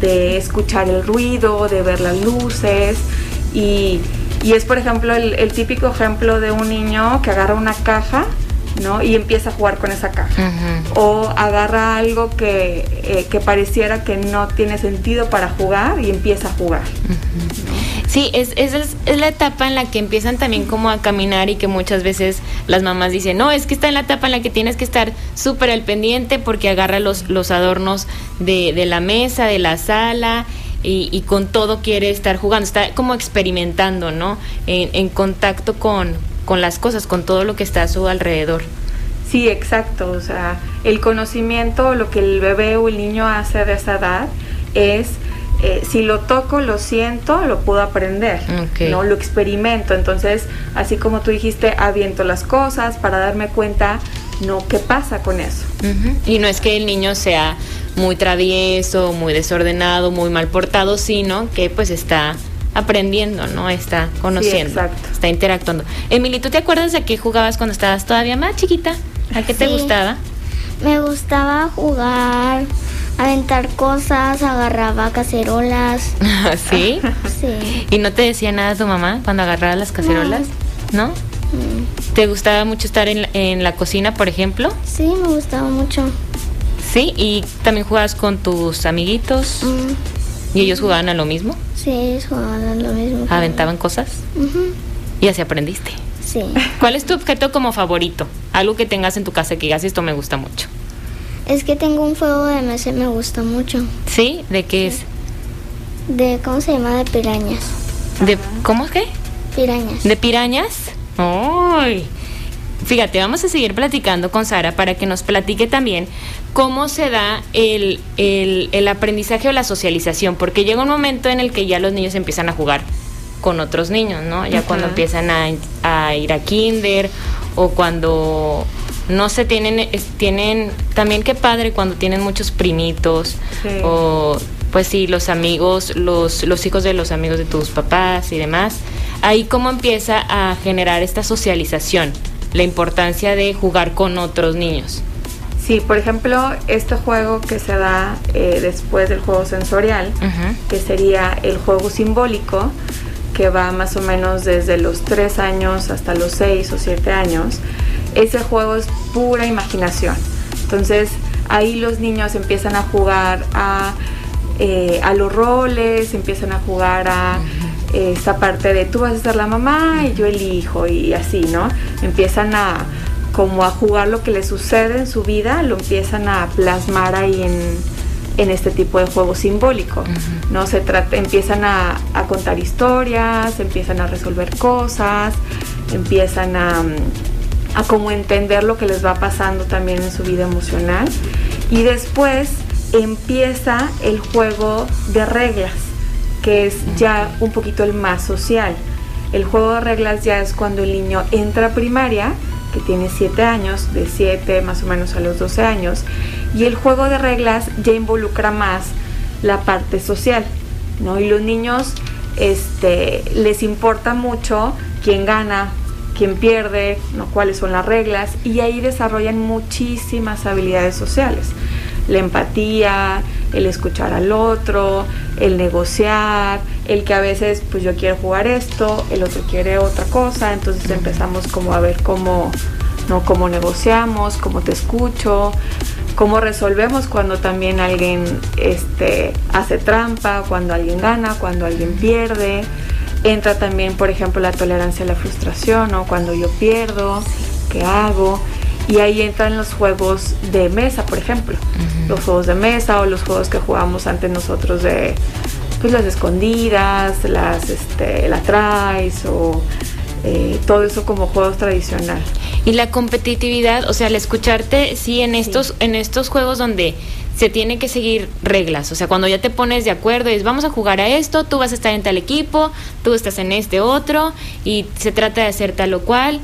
de 0.00 0.36
escuchar 0.36 0.88
el 0.88 1.06
ruido, 1.06 1.68
de 1.68 1.82
ver 1.82 2.00
las 2.00 2.20
luces 2.20 2.98
y, 3.54 4.00
es 4.44 4.64
por 4.64 4.78
ejemplo 4.78 5.14
el, 5.14 5.52
típico 5.52 5.88
ejemplo 5.88 6.40
de 6.40 6.52
un 6.52 6.68
niño 6.68 7.20
que 7.22 7.30
agarra 7.30 7.54
una 7.54 7.74
caja 7.74 8.26
¿no? 8.80 9.02
y 9.02 9.16
empieza 9.16 9.50
a 9.50 9.52
jugar 9.52 9.78
con 9.78 9.90
esa 9.90 10.10
caja 10.10 10.52
o 10.94 11.28
agarra 11.36 11.96
algo 11.96 12.30
que, 12.30 12.84
eh, 13.02 13.40
pareciera 13.44 14.04
que 14.04 14.16
no 14.16 14.46
tiene 14.48 14.78
sentido 14.78 15.28
para 15.30 15.48
jugar 15.48 16.00
y 16.00 16.10
empieza 16.10 16.48
a 16.48 16.52
jugar. 16.52 16.82
Sí, 18.08 18.30
es, 18.32 18.52
es, 18.56 18.72
es, 18.74 19.18
la 19.18 19.28
etapa 19.28 19.66
en 19.66 19.74
la 19.74 19.90
que 19.90 19.98
empiezan 19.98 20.38
también 20.38 20.64
como 20.66 20.90
a 20.90 21.02
caminar 21.02 21.50
y 21.50 21.56
que 21.56 21.66
muchas 21.66 22.02
veces 22.02 22.38
las 22.66 22.82
mamás 22.82 23.10
dicen, 23.10 23.36
no, 23.36 23.50
es 23.50 23.66
que 23.66 23.74
está 23.74 23.88
en 23.88 23.94
la 23.94 24.00
etapa 24.00 24.26
en 24.26 24.32
la 24.32 24.40
que 24.40 24.50
tienes 24.50 24.76
que 24.76 24.84
estar 24.84 25.12
súper 25.34 25.70
al 25.70 25.82
pendiente 25.82 26.38
porque 26.38 26.68
agarra 26.68 27.00
los, 27.00 27.28
los 27.28 27.50
adornos 27.50 28.06
de, 28.38 28.72
de 28.72 28.86
la 28.86 29.00
mesa, 29.00 29.46
de 29.46 29.58
la 29.58 29.76
sala. 29.76 30.46
Y, 30.82 31.08
y, 31.10 31.22
con 31.22 31.48
todo 31.48 31.80
quiere 31.82 32.10
estar 32.10 32.36
jugando, 32.36 32.64
está 32.64 32.90
como 32.90 33.14
experimentando, 33.14 34.12
¿no? 34.12 34.38
En, 34.68 34.90
en 34.92 35.08
contacto 35.08 35.74
con, 35.74 36.12
con 36.44 36.60
las 36.60 36.78
cosas, 36.78 37.08
con 37.08 37.24
todo 37.24 37.42
lo 37.42 37.56
que 37.56 37.64
está 37.64 37.82
a 37.82 37.88
su 37.88 38.06
alrededor. 38.06 38.62
Sí, 39.28 39.48
exacto. 39.48 40.10
O 40.12 40.20
sea, 40.20 40.60
el 40.84 41.00
conocimiento, 41.00 41.94
lo 41.96 42.10
que 42.10 42.20
el 42.20 42.40
bebé 42.40 42.76
o 42.76 42.88
el 42.88 42.98
niño 42.98 43.26
hace 43.26 43.64
de 43.64 43.72
esa 43.72 43.96
edad 43.96 44.28
es 44.74 45.08
eh, 45.62 45.82
si 45.88 46.02
lo 46.02 46.20
toco, 46.20 46.60
lo 46.60 46.78
siento, 46.78 47.44
lo 47.46 47.60
puedo 47.60 47.80
aprender, 47.80 48.40
no 48.90 49.02
lo 49.02 49.14
experimento. 49.14 49.94
Entonces, 49.94 50.44
así 50.74 50.96
como 50.96 51.20
tú 51.20 51.30
dijiste, 51.30 51.74
aviento 51.78 52.24
las 52.24 52.44
cosas 52.44 52.96
para 52.96 53.18
darme 53.18 53.48
cuenta, 53.48 53.98
no, 54.44 54.66
qué 54.68 54.78
pasa 54.78 55.22
con 55.22 55.40
eso. 55.40 55.64
Y 56.26 56.38
no 56.38 56.46
es 56.46 56.60
que 56.60 56.76
el 56.76 56.86
niño 56.86 57.14
sea 57.14 57.56
muy 57.96 58.16
travieso, 58.16 59.12
muy 59.12 59.32
desordenado, 59.32 60.10
muy 60.10 60.28
mal 60.28 60.48
portado, 60.48 60.98
sino 60.98 61.50
que 61.50 61.70
pues 61.70 61.90
está 61.90 62.36
aprendiendo, 62.74 63.46
¿no? 63.46 63.70
Está 63.70 64.10
conociendo, 64.20 64.82
está 65.10 65.28
interactuando. 65.28 65.84
Emily, 66.10 66.38
¿tú 66.38 66.50
te 66.50 66.58
acuerdas 66.58 66.92
de 66.92 67.04
qué 67.04 67.16
jugabas 67.16 67.56
cuando 67.56 67.72
estabas 67.72 68.04
todavía 68.04 68.36
más 68.36 68.56
chiquita? 68.56 68.94
¿A 69.34 69.42
qué 69.42 69.54
te 69.54 69.66
gustaba? 69.68 70.16
Me 70.82 71.00
gustaba 71.00 71.70
jugar 71.74 72.64
aventar 73.18 73.68
cosas, 73.68 74.42
agarraba 74.42 75.10
cacerolas. 75.10 76.12
¿Sí? 76.70 77.00
Sí. 77.40 77.86
¿Y 77.90 77.98
no 77.98 78.12
te 78.12 78.22
decía 78.22 78.52
nada 78.52 78.74
tu 78.74 78.86
mamá 78.86 79.20
cuando 79.24 79.42
agarraba 79.42 79.76
las 79.76 79.92
cacerolas? 79.92 80.42
¿No? 80.92 81.08
Mm. 81.08 82.14
¿Te 82.14 82.26
gustaba 82.26 82.64
mucho 82.64 82.86
estar 82.86 83.08
en, 83.08 83.62
la 83.62 83.72
cocina, 83.72 84.14
por 84.14 84.28
ejemplo? 84.28 84.72
Sí, 84.84 85.04
me 85.04 85.28
gustaba 85.28 85.68
mucho. 85.68 86.08
¿Sí? 86.92 87.12
¿Y 87.16 87.44
también 87.62 87.86
jugabas 87.86 88.14
con 88.14 88.38
tus 88.38 88.86
amiguitos? 88.86 89.62
Mm. 89.62 90.56
¿Y 90.56 90.60
ellos 90.60 90.80
jugaban 90.80 91.08
a 91.08 91.14
lo 91.14 91.26
mismo? 91.26 91.54
Sí, 91.74 91.90
ellos 91.90 92.26
jugaban 92.28 92.64
a 92.66 92.74
lo 92.74 92.92
mismo. 92.92 93.26
¿Aventaban 93.28 93.76
cosas? 93.76 94.08
¿Y 95.20 95.28
así 95.28 95.42
aprendiste? 95.42 95.90
Sí. 96.24 96.40
¿Cuál 96.80 96.96
es 96.96 97.04
tu 97.04 97.14
objeto 97.14 97.52
como 97.52 97.72
favorito? 97.72 98.26
Algo 98.52 98.74
que 98.74 98.86
tengas 98.86 99.16
en 99.16 99.24
tu 99.24 99.32
casa 99.32 99.56
que 99.56 99.66
digas 99.66 99.84
esto 99.84 100.02
me 100.02 100.12
gusta 100.12 100.36
mucho. 100.36 100.68
Es 101.46 101.62
que 101.62 101.76
tengo 101.76 102.04
un 102.04 102.16
fuego 102.16 102.46
de 102.46 102.60
mesa 102.62 102.90
y 102.90 102.92
me 102.92 103.06
gusta 103.06 103.42
mucho. 103.42 103.84
¿Sí? 104.06 104.44
¿De 104.50 104.64
qué 104.64 104.88
es? 104.88 105.02
De, 106.08 106.40
¿cómo 106.44 106.60
se 106.60 106.72
llama? 106.72 106.96
De 106.96 107.04
pirañas. 107.04 107.64
¿De 108.20 108.36
cómo 108.62 108.84
es 108.84 108.90
qué? 108.90 109.04
Pirañas. 109.54 110.02
¿De 110.02 110.16
pirañas? 110.16 110.74
¡Ay! 111.18 112.04
Fíjate, 112.84 113.18
vamos 113.18 113.42
a 113.44 113.48
seguir 113.48 113.74
platicando 113.74 114.30
con 114.30 114.44
Sara 114.44 114.72
para 114.72 114.94
que 114.94 115.06
nos 115.06 115.22
platique 115.22 115.66
también 115.66 116.06
cómo 116.52 116.88
se 116.88 117.10
da 117.10 117.42
el, 117.52 118.00
el, 118.16 118.88
aprendizaje 118.88 119.48
o 119.48 119.52
la 119.52 119.64
socialización, 119.64 120.36
porque 120.36 120.64
llega 120.64 120.82
un 120.82 120.88
momento 120.88 121.28
en 121.28 121.40
el 121.40 121.52
que 121.52 121.66
ya 121.66 121.78
los 121.78 121.92
niños 121.92 122.14
empiezan 122.14 122.48
a 122.48 122.52
jugar 122.52 122.82
con 123.40 123.60
otros 123.60 123.90
niños, 123.90 124.22
¿no? 124.24 124.46
Ya 124.46 124.62
cuando 124.62 124.86
empiezan 124.86 125.30
a, 125.30 125.48
a 125.82 126.14
ir 126.16 126.32
a 126.32 126.38
kinder 126.38 127.10
o 127.56 127.70
cuando 127.70 128.64
no 129.08 129.28
se 129.28 129.44
tienen, 129.44 129.88
tienen, 130.16 130.70
también 130.94 131.22
qué 131.22 131.34
padre 131.34 131.72
cuando 131.72 131.94
tienen 131.94 132.20
muchos 132.22 132.50
primitos 132.50 133.36
o 133.82 134.38
pues 134.72 134.88
sí, 134.88 135.06
los 135.06 135.28
amigos, 135.28 135.96
los, 135.96 136.44
los 136.44 136.66
hijos 136.66 136.84
de 136.84 136.92
los 136.92 137.12
amigos 137.12 137.38
de 137.38 137.44
tus 137.44 137.70
papás 137.70 138.32
y 138.32 138.38
demás. 138.38 138.76
Ahí 139.22 139.44
cómo 139.44 139.70
empieza 139.70 140.18
a 140.28 140.56
generar 140.56 141.02
esta 141.02 141.22
socialización, 141.22 142.12
la 142.52 142.62
importancia 142.62 143.36
de 143.36 143.54
jugar 143.54 143.92
con 143.92 144.18
otros 144.18 144.54
niños. 144.56 145.02
Sí, 145.64 145.80
por 145.80 145.96
ejemplo, 145.96 146.54
este 146.68 146.94
juego 146.94 147.40
que 147.40 147.58
se 147.58 147.76
da 147.76 148.16
eh, 148.34 148.58
después 148.60 149.08
del 149.08 149.20
juego 149.20 149.44
sensorial, 149.46 150.12
que 150.68 150.78
sería 150.78 151.36
el 151.42 151.58
juego 151.58 151.90
simbólico, 151.90 152.70
que 153.34 153.48
va 153.48 153.72
más 153.72 153.96
o 153.96 154.00
menos 154.00 154.44
desde 154.44 154.78
los 154.78 155.02
3 155.02 155.38
años 155.40 155.90
hasta 155.90 156.14
los 156.14 156.32
6 156.32 156.72
o 156.72 156.78
7 156.78 157.10
años, 157.10 157.58
ese 158.16 158.40
juego 158.40 158.76
es 158.76 158.86
pura 159.14 159.46
imaginación. 159.46 160.16
Entonces 160.62 161.10
ahí 161.48 161.76
los 161.76 162.00
niños 162.00 162.34
empiezan 162.34 162.74
a 162.74 162.82
jugar 162.82 163.44
a, 163.54 163.92
eh, 164.58 165.00
a 165.02 165.14
los 165.14 165.32
roles, 165.32 166.14
empiezan 166.14 166.52
a 166.52 166.58
jugar 166.60 167.08
a 167.08 167.38
eh, 167.92 168.14
esta 168.16 168.38
parte 168.38 168.74
de 168.74 168.84
tú 168.84 169.00
vas 169.00 169.12
a 169.12 169.18
ser 169.18 169.36
la 169.36 169.46
mamá 169.46 170.06
y 170.06 170.14
yo 170.14 170.26
el 170.26 170.40
hijo 170.42 170.86
y 170.86 171.14
así, 171.14 171.40
¿no? 171.40 171.68
Empiezan 172.02 172.54
a 172.54 172.84
como 173.32 173.64
a 173.64 173.70
jugar 173.70 174.08
lo 174.08 174.22
que 174.22 174.30
les 174.30 174.46
sucede 174.46 174.98
en 174.98 175.06
su 175.06 175.22
vida, 175.22 175.62
lo 175.62 175.76
empiezan 175.76 176.26
a 176.26 176.46
plasmar 176.56 177.14
ahí 177.14 177.42
en, 177.42 177.96
este 178.50 178.70
tipo 178.70 178.98
de 178.98 179.06
juego 179.06 179.34
simbólico, 179.34 180.04
¿no? 180.50 180.66
Se 180.66 180.80
trata, 180.80 181.16
empiezan 181.16 181.64
a, 181.64 181.96
a, 182.12 182.24
contar 182.24 182.58
historias, 182.58 183.60
empiezan 183.60 184.00
a 184.00 184.06
resolver 184.06 184.56
cosas, 184.56 185.34
empiezan 185.92 186.54
a, 186.54 186.82
a 187.76 187.84
cómo 187.84 188.10
entender 188.10 188.64
lo 188.64 188.78
que 188.78 188.86
les 188.86 189.04
va 189.04 189.14
pasando 189.14 189.64
también 189.64 190.02
en 190.02 190.10
su 190.10 190.22
vida 190.22 190.44
emocional. 190.44 191.06
Y 191.70 191.82
después 191.82 192.48
empieza 192.92 193.90
el 194.02 194.18
juego 194.18 194.86
de 195.12 195.26
reglas, 195.26 195.74
que 196.42 196.66
es 196.66 196.74
ya 196.96 197.28
un 197.38 197.52
poquito 197.52 197.84
el 197.84 197.92
más 197.92 198.22
social. 198.22 198.74
El 199.32 199.44
juego 199.44 199.74
de 199.74 199.80
reglas 199.80 200.24
ya 200.24 200.40
es 200.40 200.54
cuando 200.54 200.82
el 200.84 200.92
niño 200.92 201.22
entra 201.32 201.66
a 201.66 201.74
primaria, 201.74 202.32
que 202.72 202.80
tiene 202.80 203.10
7 203.10 203.42
años, 203.42 203.92
de 203.92 204.06
7 204.06 204.62
más 204.62 204.82
o 204.82 204.86
menos 204.86 205.14
a 205.14 205.20
los 205.20 205.38
12 205.38 205.62
años, 205.62 206.04
y 206.54 206.64
el 206.64 206.74
juego 206.74 207.10
de 207.10 207.18
reglas 207.18 207.66
ya 207.82 207.92
involucra 207.92 208.50
más 208.50 208.84
la 209.42 209.60
parte 209.60 210.00
social, 210.00 210.46
¿no? 211.00 211.20
Y 211.20 211.28
los 211.28 211.42
niños 211.42 211.92
este, 212.36 213.22
les 213.34 213.62
importa 213.62 214.14
mucho 214.14 214.72
quién 215.04 215.26
gana, 215.26 215.72
quién 216.16 216.36
pierde, 216.36 216.98
¿no? 217.14 217.26
cuáles 217.26 217.58
son 217.58 217.72
las 217.72 217.84
reglas, 217.86 218.34
y 218.44 218.60
ahí 218.60 218.80
desarrollan 218.80 219.38
muchísimas 219.38 220.46
habilidades 220.46 220.94
sociales. 220.94 221.48
La 222.08 222.18
empatía, 222.18 223.22
el 223.52 223.66
escuchar 223.66 224.12
al 224.12 224.32
otro, 224.32 225.04
el 225.40 225.56
negociar, 225.56 226.60
el 226.86 227.04
que 227.04 227.14
a 227.14 227.20
veces 227.20 227.62
pues 227.70 227.82
yo 227.82 227.94
quiero 227.94 228.16
jugar 228.16 228.46
esto, 228.46 229.04
el 229.10 229.22
otro 229.22 229.42
quiere 229.42 229.78
otra 229.78 230.04
cosa, 230.04 230.52
entonces 230.52 230.90
empezamos 230.90 231.48
como 231.48 231.72
a 231.72 231.80
ver 231.80 232.02
cómo, 232.02 232.52
¿no? 233.08 233.24
cómo 233.24 233.48
negociamos, 233.48 234.36
cómo 234.36 234.60
te 234.60 234.72
escucho, 234.72 235.52
cómo 236.14 236.40
resolvemos 236.40 237.08
cuando 237.08 237.38
también 237.38 237.80
alguien 237.80 238.24
este, 238.56 239.32
hace 239.52 239.78
trampa, 239.78 240.44
cuando 240.48 240.74
alguien 240.74 241.00
gana, 241.00 241.34
cuando 241.38 241.66
alguien 241.66 241.92
pierde 241.94 242.62
entra 243.24 243.58
también, 243.58 243.94
por 243.94 244.10
ejemplo, 244.10 244.40
la 244.40 244.52
tolerancia 244.52 245.04
a 245.04 245.08
la 245.08 245.14
frustración, 245.14 245.94
o 245.94 246.04
Cuando 246.04 246.34
yo 246.34 246.48
pierdo, 246.58 247.22
¿qué 247.70 247.82
hago? 247.84 248.40
Y 248.88 248.98
ahí 248.98 249.22
entran 249.22 249.56
los 249.56 249.72
juegos 249.74 250.34
de 250.52 250.68
mesa, 250.68 251.04
por 251.06 251.18
ejemplo. 251.18 251.56
Los 252.08 252.20
juegos 252.20 252.46
de 252.46 252.54
mesa 252.54 253.00
o 253.00 253.06
los 253.06 253.24
juegos 253.24 253.48
que 253.48 253.58
jugamos 253.58 254.06
antes 254.06 254.30
nosotros 254.30 254.82
de 254.82 255.14
pues 255.80 255.92
las 255.92 256.04
escondidas, 256.04 257.24
las 257.24 257.68
este, 257.68 258.28
la 258.28 258.40
traes 258.42 259.24
o 259.26 259.60
eh, 260.24 260.58
todo 260.66 260.84
eso 260.84 261.04
como 261.04 261.26
juegos 261.26 261.58
tradicionales. 261.58 262.24
Y 262.64 262.72
la 262.72 262.90
competitividad, 262.90 263.88
o 263.88 263.92
sea, 263.92 264.08
al 264.08 264.14
escucharte, 264.14 264.96
sí, 264.96 265.20
en 265.20 265.34
estos, 265.34 265.74
en 265.80 265.94
estos 265.94 266.28
juegos 266.28 266.58
donde 266.58 266.94
se 267.36 267.50
tiene 267.50 267.78
que 267.78 267.88
seguir 267.88 268.28
reglas. 268.42 268.90
O 268.92 268.94
sea, 268.94 269.08
cuando 269.08 269.28
ya 269.28 269.40
te 269.40 269.50
pones 269.50 269.84
de 269.84 269.90
acuerdo 269.90 270.30
y 270.30 270.42
vamos 270.42 270.64
a 270.64 270.70
jugar 270.70 271.00
a 271.00 271.08
esto, 271.08 271.44
tú 271.44 271.58
vas 271.58 271.72
a 271.72 271.74
estar 271.74 271.92
en 271.92 272.02
tal 272.02 272.16
equipo, 272.16 272.72
tú 273.02 273.14
estás 273.14 273.38
en 273.38 273.52
este 273.52 273.80
otro, 273.80 274.32
y 274.64 274.86
se 274.98 275.12
trata 275.12 275.42
de 275.42 275.48
hacer 275.48 275.72
tal 275.72 275.92
o 275.94 276.00
cual. 276.00 276.40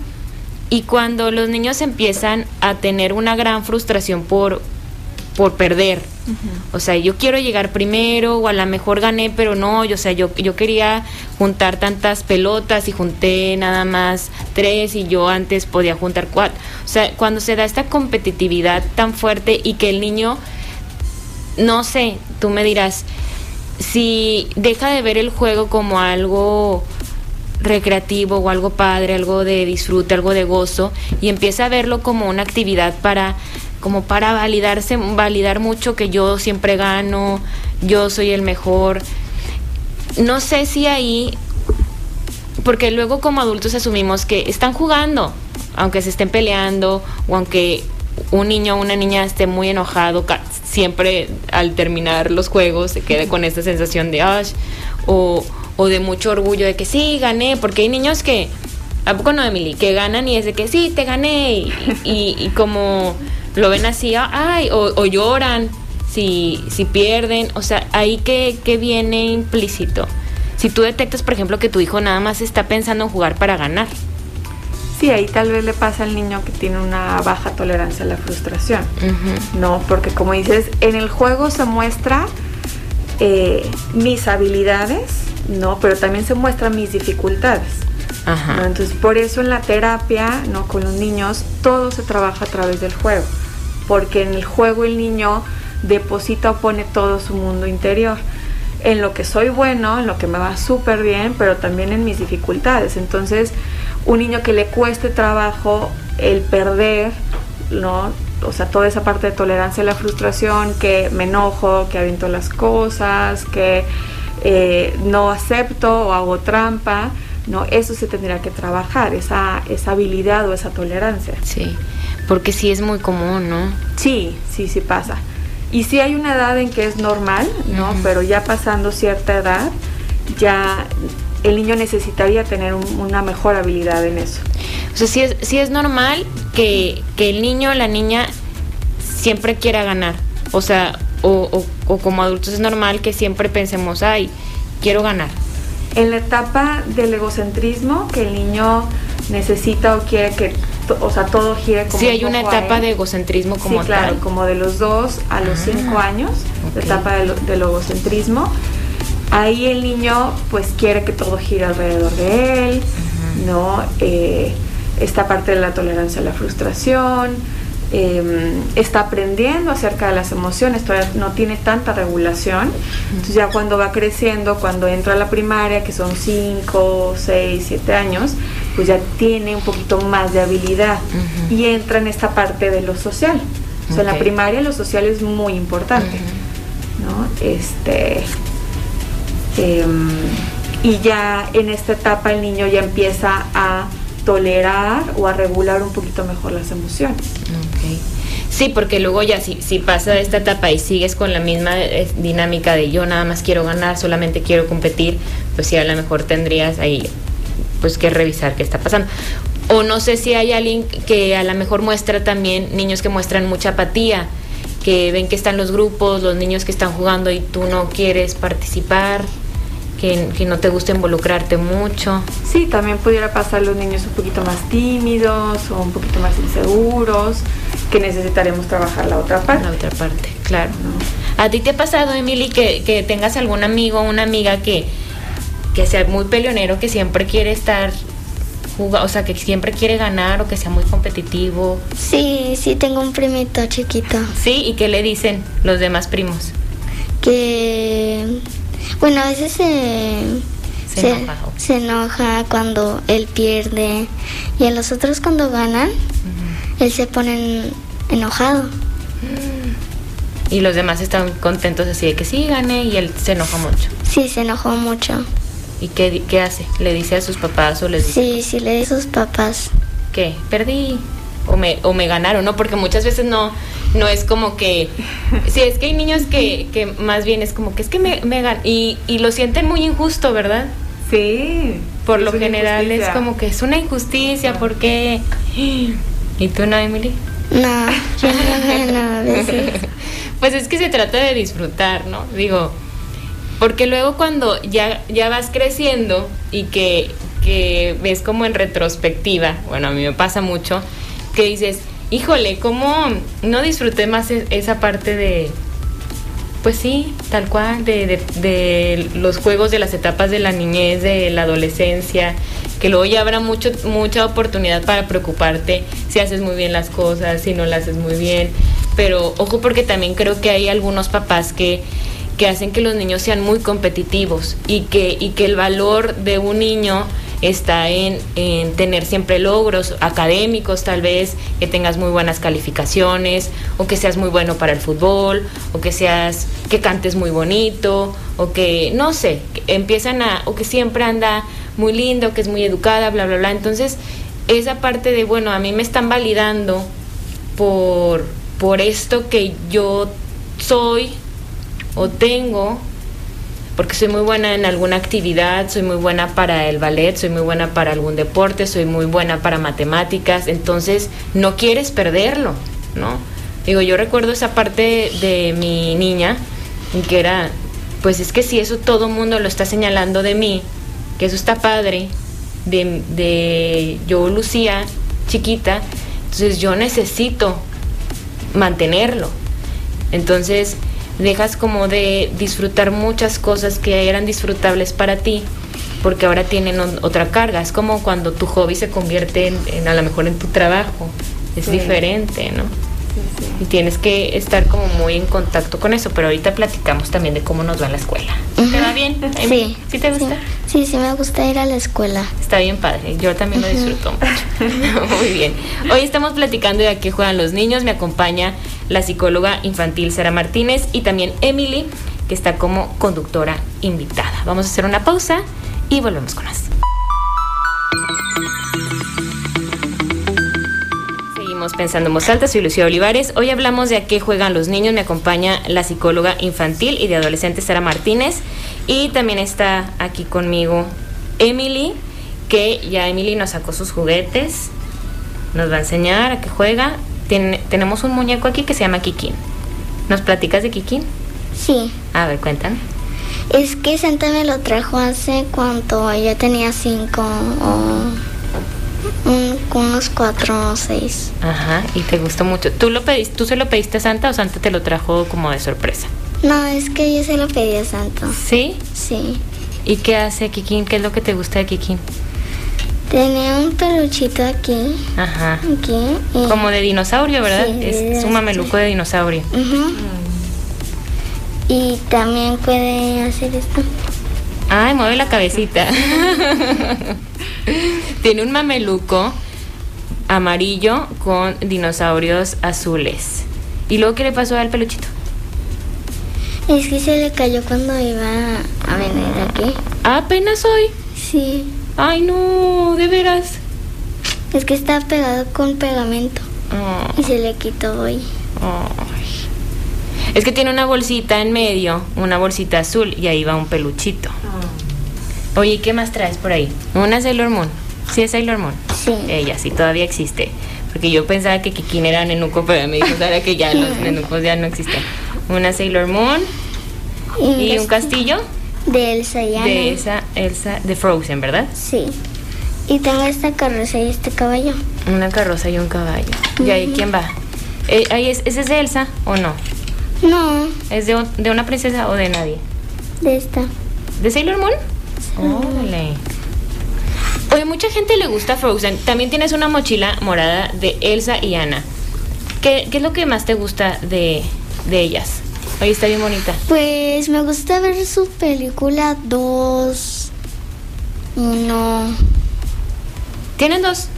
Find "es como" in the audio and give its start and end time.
274.09-274.57, 277.43-277.75, 282.91-283.37, 387.63-388.03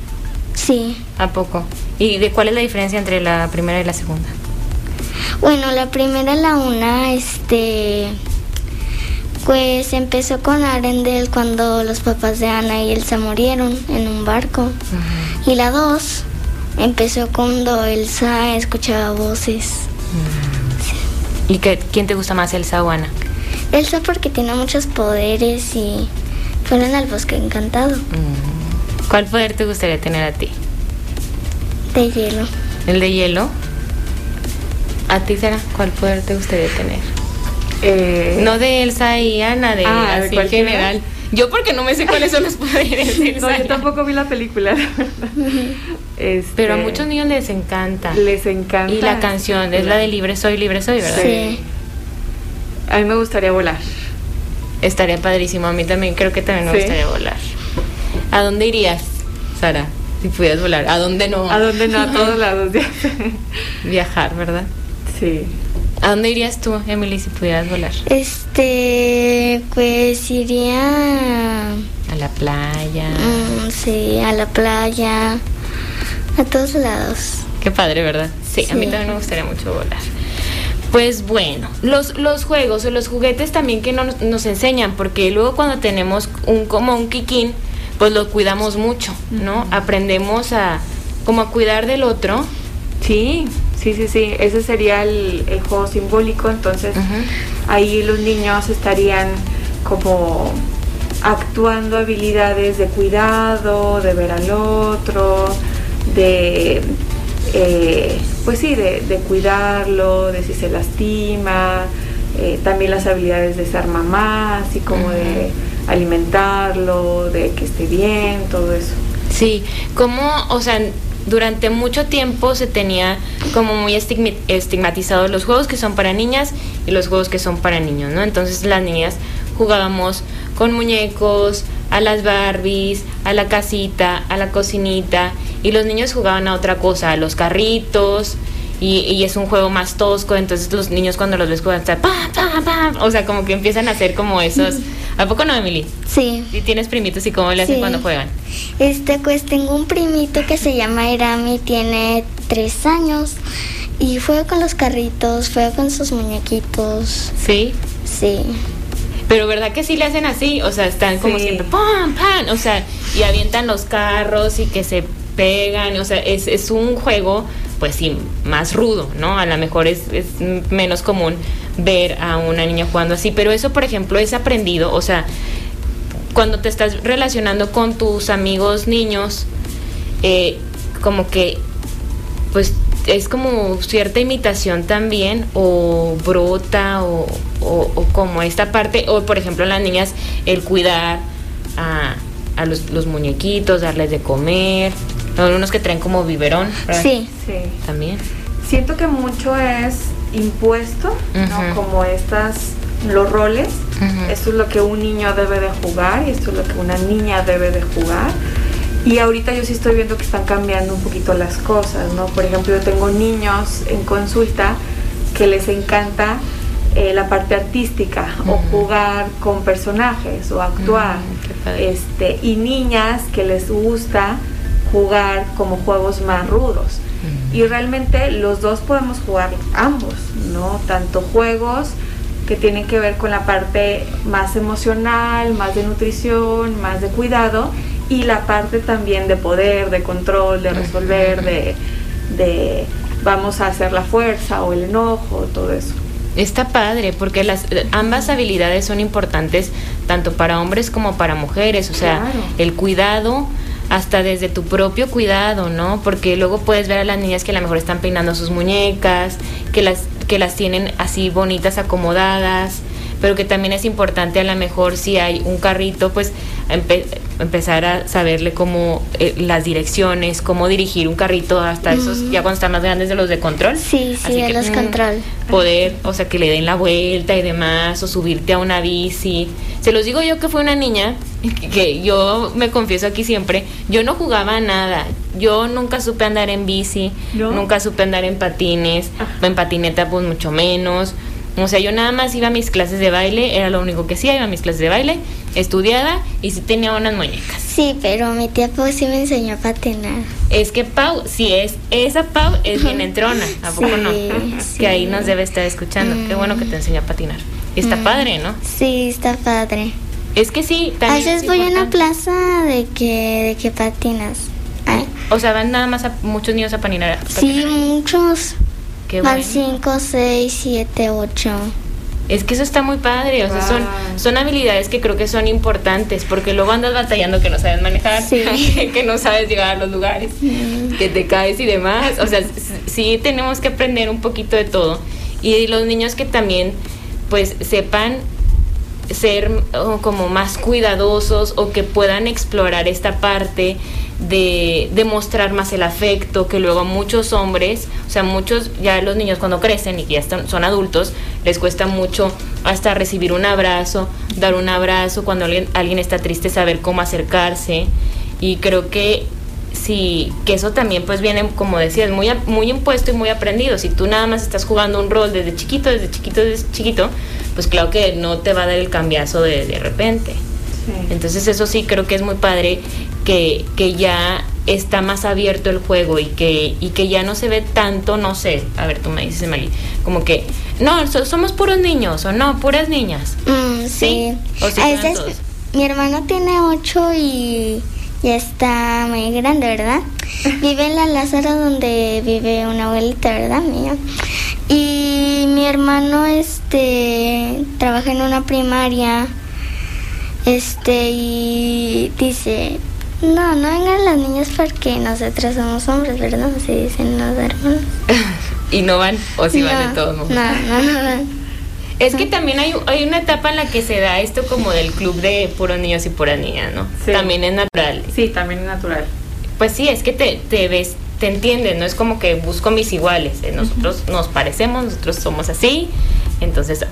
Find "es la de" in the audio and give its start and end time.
49.74-50.06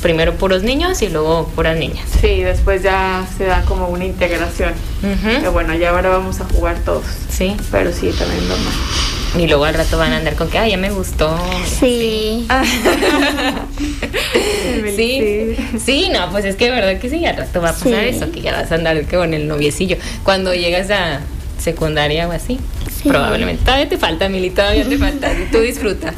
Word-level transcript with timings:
primero 0.00 0.34
puros 0.34 0.62
niños 0.62 1.02
y 1.02 1.08
luego 1.08 1.48
puras 1.56 1.76
niñas. 1.76 2.06
Sí, 2.20 2.42
después 2.42 2.82
ya 2.82 3.26
se 3.36 3.44
da 3.44 3.62
como 3.62 3.88
una 3.88 4.04
integración. 4.04 4.72
Que 5.40 5.48
bueno, 5.48 5.74
ya 5.74 5.90
ahora 5.90 6.10
vamos 6.10 6.40
a 6.40 6.44
jugar 6.44 6.78
todos. 6.84 7.04
Sí. 7.28 7.56
Pero 7.72 7.92
sí, 7.92 8.10
también 8.16 8.48
normal. 8.48 8.74
Y 9.38 9.46
luego 9.46 9.64
al 9.64 9.74
rato 9.74 9.98
van 9.98 10.12
a 10.12 10.18
andar 10.18 10.36
con 10.36 10.48
que, 10.48 10.58
ay, 10.58 10.72
ya 10.72 10.76
me 10.76 10.90
gustó. 10.90 11.36
Sí. 11.66 12.46
sí. 14.96 15.56
sí. 15.84 16.08
no, 16.12 16.30
pues 16.30 16.44
es 16.44 16.56
que 16.56 16.70
verdad 16.70 17.00
que 17.00 17.10
sí, 17.10 17.24
al 17.26 17.36
rato 17.36 17.60
va 17.60 17.70
a 17.70 17.72
pasar 17.72 18.04
eso, 18.04 18.30
que 18.30 18.40
ya 18.40 18.52
vas 18.52 18.70
a 18.70 18.76
andar 18.76 19.06
con 19.08 19.34
el 19.34 19.48
noviecillo. 19.48 19.96
Cuando 20.22 20.54
llegas 20.54 20.90
a 20.90 21.20
secundaria 21.58 22.28
o 22.28 22.32
así, 22.32 22.58
probablemente. 23.02 23.64
Todavía 23.64 23.88
te 23.88 23.98
falta, 23.98 24.28
Mili, 24.28 24.50
todavía 24.50 24.88
te 24.88 24.98
falta. 24.98 25.32
Tú 25.50 25.60
disfruta. 25.60 26.14